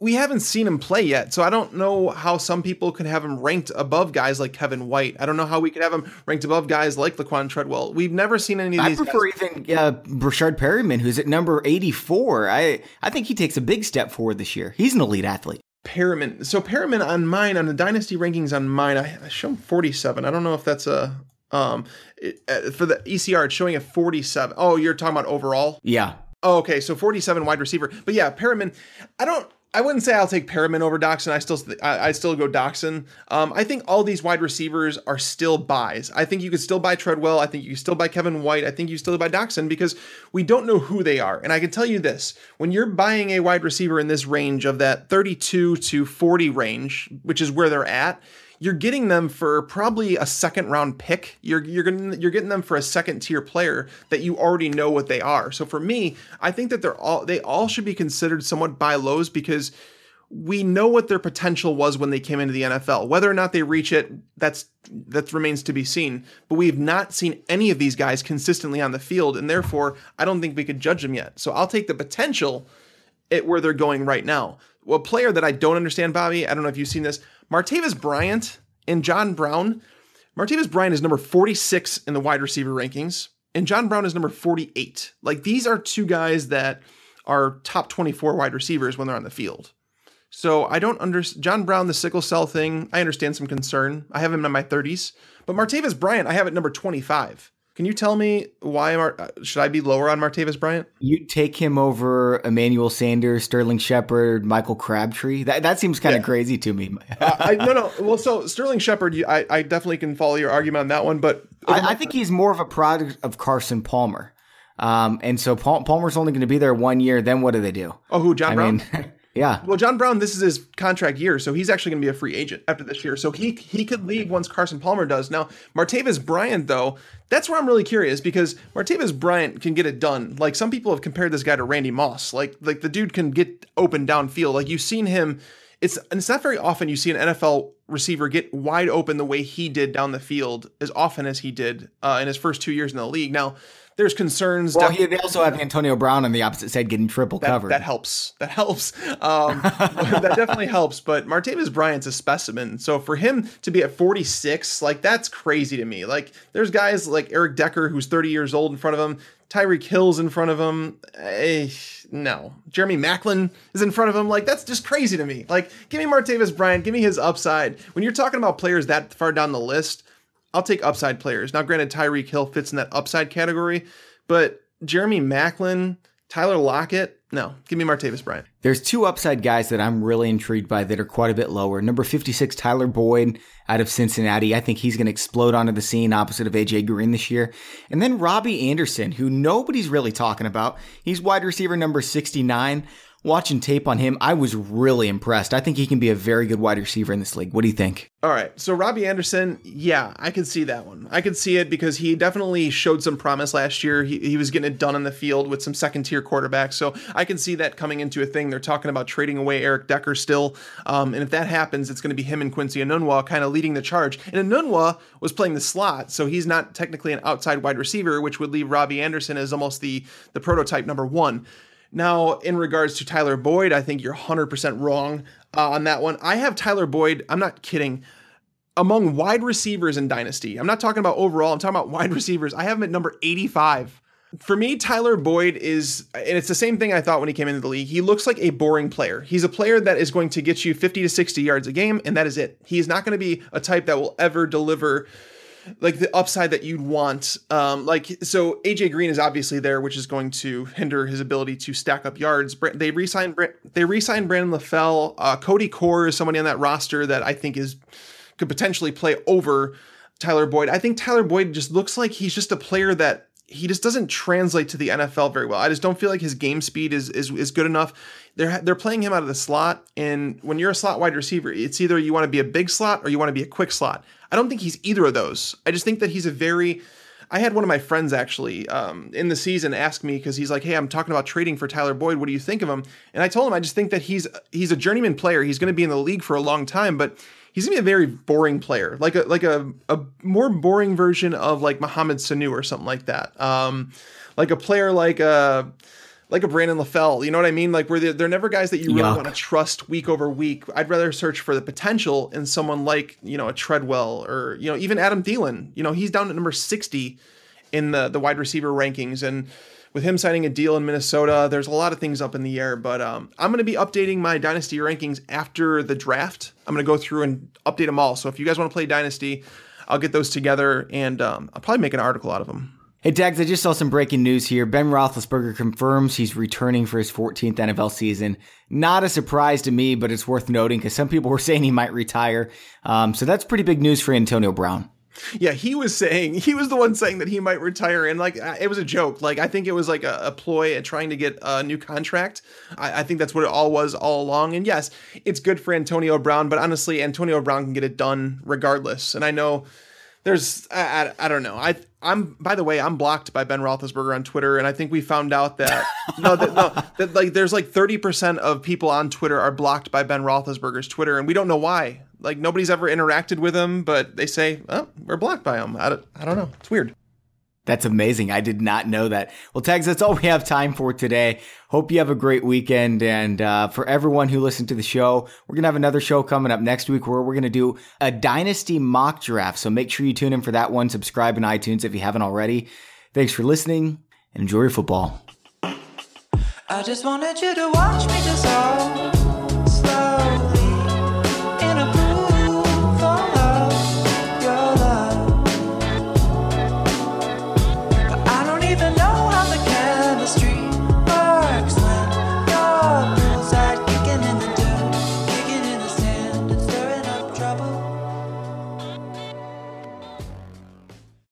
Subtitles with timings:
[0.00, 3.24] we haven't seen him play yet, so I don't know how some people could have
[3.24, 5.16] him ranked above guys like Kevin White.
[5.18, 7.92] I don't know how we could have him ranked above guys like Laquan Treadwell.
[7.92, 9.00] We've never seen any of these.
[9.00, 9.42] I prefer guys.
[9.58, 12.48] even uh, Breshad Perriman, who's at number eighty-four.
[12.48, 14.74] I I think he takes a big step forward this year.
[14.76, 15.60] He's an elite athlete.
[15.84, 16.44] Perriman.
[16.46, 20.24] So Perriman on mine on the dynasty rankings on mine, I, I show him forty-seven.
[20.24, 21.16] I don't know if that's a
[21.50, 21.86] um
[22.18, 23.46] it, uh, for the ECR.
[23.46, 24.54] It's showing a forty-seven.
[24.56, 25.80] Oh, you're talking about overall?
[25.82, 26.14] Yeah.
[26.42, 26.78] Oh, okay.
[26.78, 27.90] So 47 wide receiver.
[28.04, 28.72] But yeah, Perriman,
[29.18, 31.30] I don't I wouldn't say I'll take Perriman over Doctson.
[31.30, 33.04] I still I, I still go Doctson.
[33.28, 36.10] Um, I think all these wide receivers are still buys.
[36.12, 37.38] I think you could still buy Treadwell.
[37.38, 38.64] I think you can still buy Kevin White.
[38.64, 39.94] I think you still buy Doctson because
[40.32, 41.38] we don't know who they are.
[41.38, 44.64] And I can tell you this: when you're buying a wide receiver in this range
[44.64, 48.22] of that 32 to 40 range, which is where they're at,
[48.58, 51.38] you're getting them for probably a second round pick.
[51.42, 55.06] You're you're you're getting them for a second tier player that you already know what
[55.08, 55.52] they are.
[55.52, 58.96] So for me, I think that they're all they all should be considered somewhat buy
[58.96, 59.72] lows because
[60.30, 63.08] we know what their potential was when they came into the NFL.
[63.08, 66.24] Whether or not they reach it, that's that remains to be seen.
[66.48, 69.96] But we have not seen any of these guys consistently on the field, and therefore
[70.18, 71.38] I don't think we could judge them yet.
[71.38, 72.66] So I'll take the potential
[73.30, 74.58] at where they're going right now.
[74.84, 77.20] Well, player that I don't understand, Bobby, I don't know if you've seen this.
[77.50, 79.82] Martavis Bryant and John Brown.
[80.36, 84.28] Martavis Bryant is number 46 in the wide receiver rankings, and John Brown is number
[84.28, 85.12] 48.
[85.22, 86.82] Like these are two guys that
[87.24, 89.72] are top 24 wide receivers when they're on the field.
[90.30, 92.88] So I don't understand John Brown, the sickle cell thing.
[92.92, 94.04] I understand some concern.
[94.12, 95.12] I have him in my 30s,
[95.46, 97.50] but Martavis Bryant, I have at number 25.
[97.78, 100.88] Can you tell me why Mar- should I be lower on Martavis Bryant?
[100.98, 105.44] You take him over Emmanuel Sanders, Sterling Shepard, Michael Crabtree.
[105.44, 106.24] That that seems kind of yeah.
[106.24, 106.96] crazy to me.
[107.20, 107.92] uh, I, no, no.
[108.00, 111.46] Well, so Sterling Shepard, I, I definitely can follow your argument on that one, but
[111.68, 114.34] I, I think he's more of a product of Carson Palmer.
[114.80, 117.22] Um, and so Palmer's only going to be there one year.
[117.22, 117.94] Then what do they do?
[118.10, 118.34] Oh, who?
[118.34, 118.76] John I Brown.
[118.92, 119.64] Mean, Yeah.
[119.64, 122.14] Well, John Brown, this is his contract year, so he's actually going to be a
[122.14, 123.16] free agent after this year.
[123.16, 125.30] So he he could leave once Carson Palmer does.
[125.30, 126.96] Now, Martavis Bryant, though,
[127.28, 130.36] that's where I'm really curious because Martavis Bryant can get it done.
[130.38, 132.32] Like some people have compared this guy to Randy Moss.
[132.32, 134.54] Like like the dude can get open downfield.
[134.54, 135.40] Like you've seen him.
[135.80, 139.42] It's it's not very often you see an NFL receiver get wide open the way
[139.42, 142.72] he did down the field as often as he did uh, in his first two
[142.72, 143.32] years in the league.
[143.32, 143.54] Now
[143.98, 144.76] there's concerns.
[144.76, 147.72] Well, def- they also have Antonio Brown on the opposite side getting triple that, covered.
[147.72, 148.32] That helps.
[148.38, 148.92] That helps.
[149.20, 151.00] Um, that definitely helps.
[151.00, 152.78] But Martavis Bryant's a specimen.
[152.78, 156.06] So for him to be at 46, like that's crazy to me.
[156.06, 159.18] Like there's guys like Eric Decker who's 30 years old in front of him.
[159.50, 160.98] Tyreek Hill's in front of him.
[161.14, 161.68] Eh,
[162.12, 162.54] no.
[162.68, 164.28] Jeremy Maclin is in front of him.
[164.28, 165.46] Like, that's just crazy to me.
[165.48, 166.84] Like, give me Martavis Bryant.
[166.84, 167.80] Give me his upside.
[167.94, 170.02] When you're talking about players that far down the list,
[170.54, 171.52] I'll take upside players.
[171.52, 173.84] Now, granted, Tyreek Hill fits in that upside category,
[174.26, 178.46] but Jeremy Maclin, Tyler Lockett, no, give me Martavis Bryant.
[178.62, 181.82] There's two upside guys that I'm really intrigued by that are quite a bit lower.
[181.82, 183.38] Number 56, Tyler Boyd
[183.68, 184.54] out of Cincinnati.
[184.54, 187.52] I think he's going to explode onto the scene opposite of AJ Green this year.
[187.90, 190.78] And then Robby Anderson, who nobody's really talking about.
[191.04, 192.86] He's wide receiver number 69
[193.24, 195.52] watching tape on him, I was really impressed.
[195.52, 197.52] I think he can be a very good wide receiver in this league.
[197.52, 198.10] What do you think?
[198.22, 198.58] All right.
[198.58, 201.08] So Robby Anderson, yeah, I can see that one.
[201.10, 204.04] I can see it because he definitely showed some promise last year.
[204.04, 206.74] He, he was getting it done in the field with some second tier quarterbacks.
[206.74, 208.50] So I can see that coming into a thing.
[208.50, 210.56] They're talking about trading away Eric Decker still.
[210.86, 213.52] Um, and if that happens, it's going to be him and Quincy Enunwa kind of
[213.52, 214.18] leading the charge.
[214.32, 218.40] And Enunwa was playing the slot, so he's not technically an outside wide receiver, which
[218.40, 221.46] would leave Robby Anderson as almost the, the prototype number one.
[221.90, 225.24] Now, in regards to Tyler Boyd, I think you're 100% wrong
[225.56, 226.18] uh, on that one.
[226.20, 228.04] I have Tyler Boyd, I'm not kidding,
[228.76, 230.58] among wide receivers in Dynasty.
[230.58, 232.52] I'm not talking about overall, I'm talking about wide receivers.
[232.52, 234.02] I have him at number 85.
[234.40, 237.48] For me, Tyler Boyd is, and it's the same thing I thought when he came
[237.48, 237.88] into the league.
[237.88, 239.22] He looks like a boring player.
[239.22, 242.02] He's a player that is going to get you 50 to 60 yards a game,
[242.04, 242.60] and that is it.
[242.66, 245.08] He is not going to be a type that will ever deliver
[245.80, 247.36] like the upside that you'd want.
[247.50, 251.56] Um, like so, AJ Green is obviously there, which is going to hinder his ability
[251.56, 252.56] to stack up yards.
[252.74, 253.36] They re-signed
[253.74, 255.14] they re-signed Brandon LaFell.
[255.18, 257.76] Uh, Cody Core is somebody on that roster that I think is
[258.36, 259.76] could potentially play over
[260.18, 260.68] Tyler Boyd.
[260.68, 264.08] I think Tyler Boyd just looks like he's just a player that he just doesn't
[264.08, 265.58] translate to the NFL very well.
[265.58, 267.94] I just don't feel like his game speed is is, is good enough.
[268.36, 271.50] They're they're playing him out of the slot, and when you're a slot wide receiver,
[271.50, 273.46] it's either you want to be a big slot or you want to be a
[273.46, 274.04] quick slot.
[274.30, 275.56] I don't think he's either of those.
[275.64, 276.82] I just think that he's a very
[277.30, 280.50] I had one of my friends actually um, in the season ask me because he's
[280.50, 282.16] like, "Hey, I'm talking about trading for Tyler Boyd.
[282.16, 284.26] What do you think of him?" And I told him I just think that he's
[284.50, 285.42] he's a journeyman player.
[285.42, 287.18] He's going to be in the league for a long time, but
[287.58, 291.34] he's gonna be a very boring player, like a like a a more boring version
[291.34, 293.38] of like Mohamed Sanu or something like that.
[293.40, 293.90] Um,
[294.36, 295.66] like a player like a uh,
[296.28, 297.72] like a Brandon LaFell, you know what I mean?
[297.72, 300.62] Like where they're, they're never guys that you really want to trust week over week.
[300.76, 304.70] I'd rather search for the potential in someone like you know a Treadwell or you
[304.70, 305.72] know even Adam Thielen.
[305.74, 307.18] You know he's down at number sixty
[307.72, 309.48] in the the wide receiver rankings and
[309.98, 312.60] with him signing a deal in Minnesota, there's a lot of things up in the
[312.60, 312.76] air.
[312.76, 316.52] But um, I'm going to be updating my Dynasty rankings after the draft.
[316.68, 318.14] I'm going to go through and update them all.
[318.14, 319.42] So if you guys want to play Dynasty,
[319.88, 322.78] I'll get those together and um, I'll probably make an article out of them.
[323.00, 324.66] Hey, Tags, I just saw some breaking news here.
[324.66, 328.36] Ben Roethlisberger confirms he's returning for his 14th NFL season.
[328.70, 331.72] Not a surprise to me, but it's worth noting because some people were saying he
[331.72, 332.50] might retire.
[332.84, 334.90] Um, so that's pretty big news for Antonio Brown.
[335.38, 338.36] Yeah, he was saying he was the one saying that he might retire, and like
[338.36, 339.22] it was a joke.
[339.22, 341.78] Like I think it was like a, a ploy at trying to get a new
[341.78, 342.42] contract.
[342.76, 344.54] I, I, think that's what it all was all along.
[344.54, 344.90] And yes,
[345.24, 349.14] it's good for Antonio Brown, but honestly, Antonio Brown can get it done regardless.
[349.14, 349.64] And I know
[350.24, 350.82] there's I,
[351.18, 354.22] I, I don't know I I'm by the way I'm blocked by Ben Roethlisberger on
[354.22, 355.84] Twitter, and I think we found out that
[356.18, 359.90] no that, no that like there's like 30 percent of people on Twitter are blocked
[359.90, 362.02] by Ben Roethlisberger's Twitter, and we don't know why.
[362.20, 365.88] Like nobody's ever interacted with him, but they say, "Oh, we're blocked by him." I
[365.88, 366.50] don't, I don't know.
[366.60, 366.94] It's weird.
[367.68, 368.30] That's amazing.
[368.30, 369.30] I did not know that.
[369.52, 371.40] Well, Tags, that's all we have time for today.
[371.68, 373.02] Hope you have a great weekend.
[373.02, 376.22] And uh, for everyone who listened to the show, we're going to have another show
[376.22, 379.58] coming up next week where we're going to do a Dynasty mock draft.
[379.58, 380.88] So make sure you tune in for that one.
[380.88, 382.68] Subscribe in iTunes if you haven't already.
[383.12, 383.98] Thanks for listening
[384.32, 385.22] and enjoy your football.
[385.62, 389.17] I just wanted you to watch me dissolve.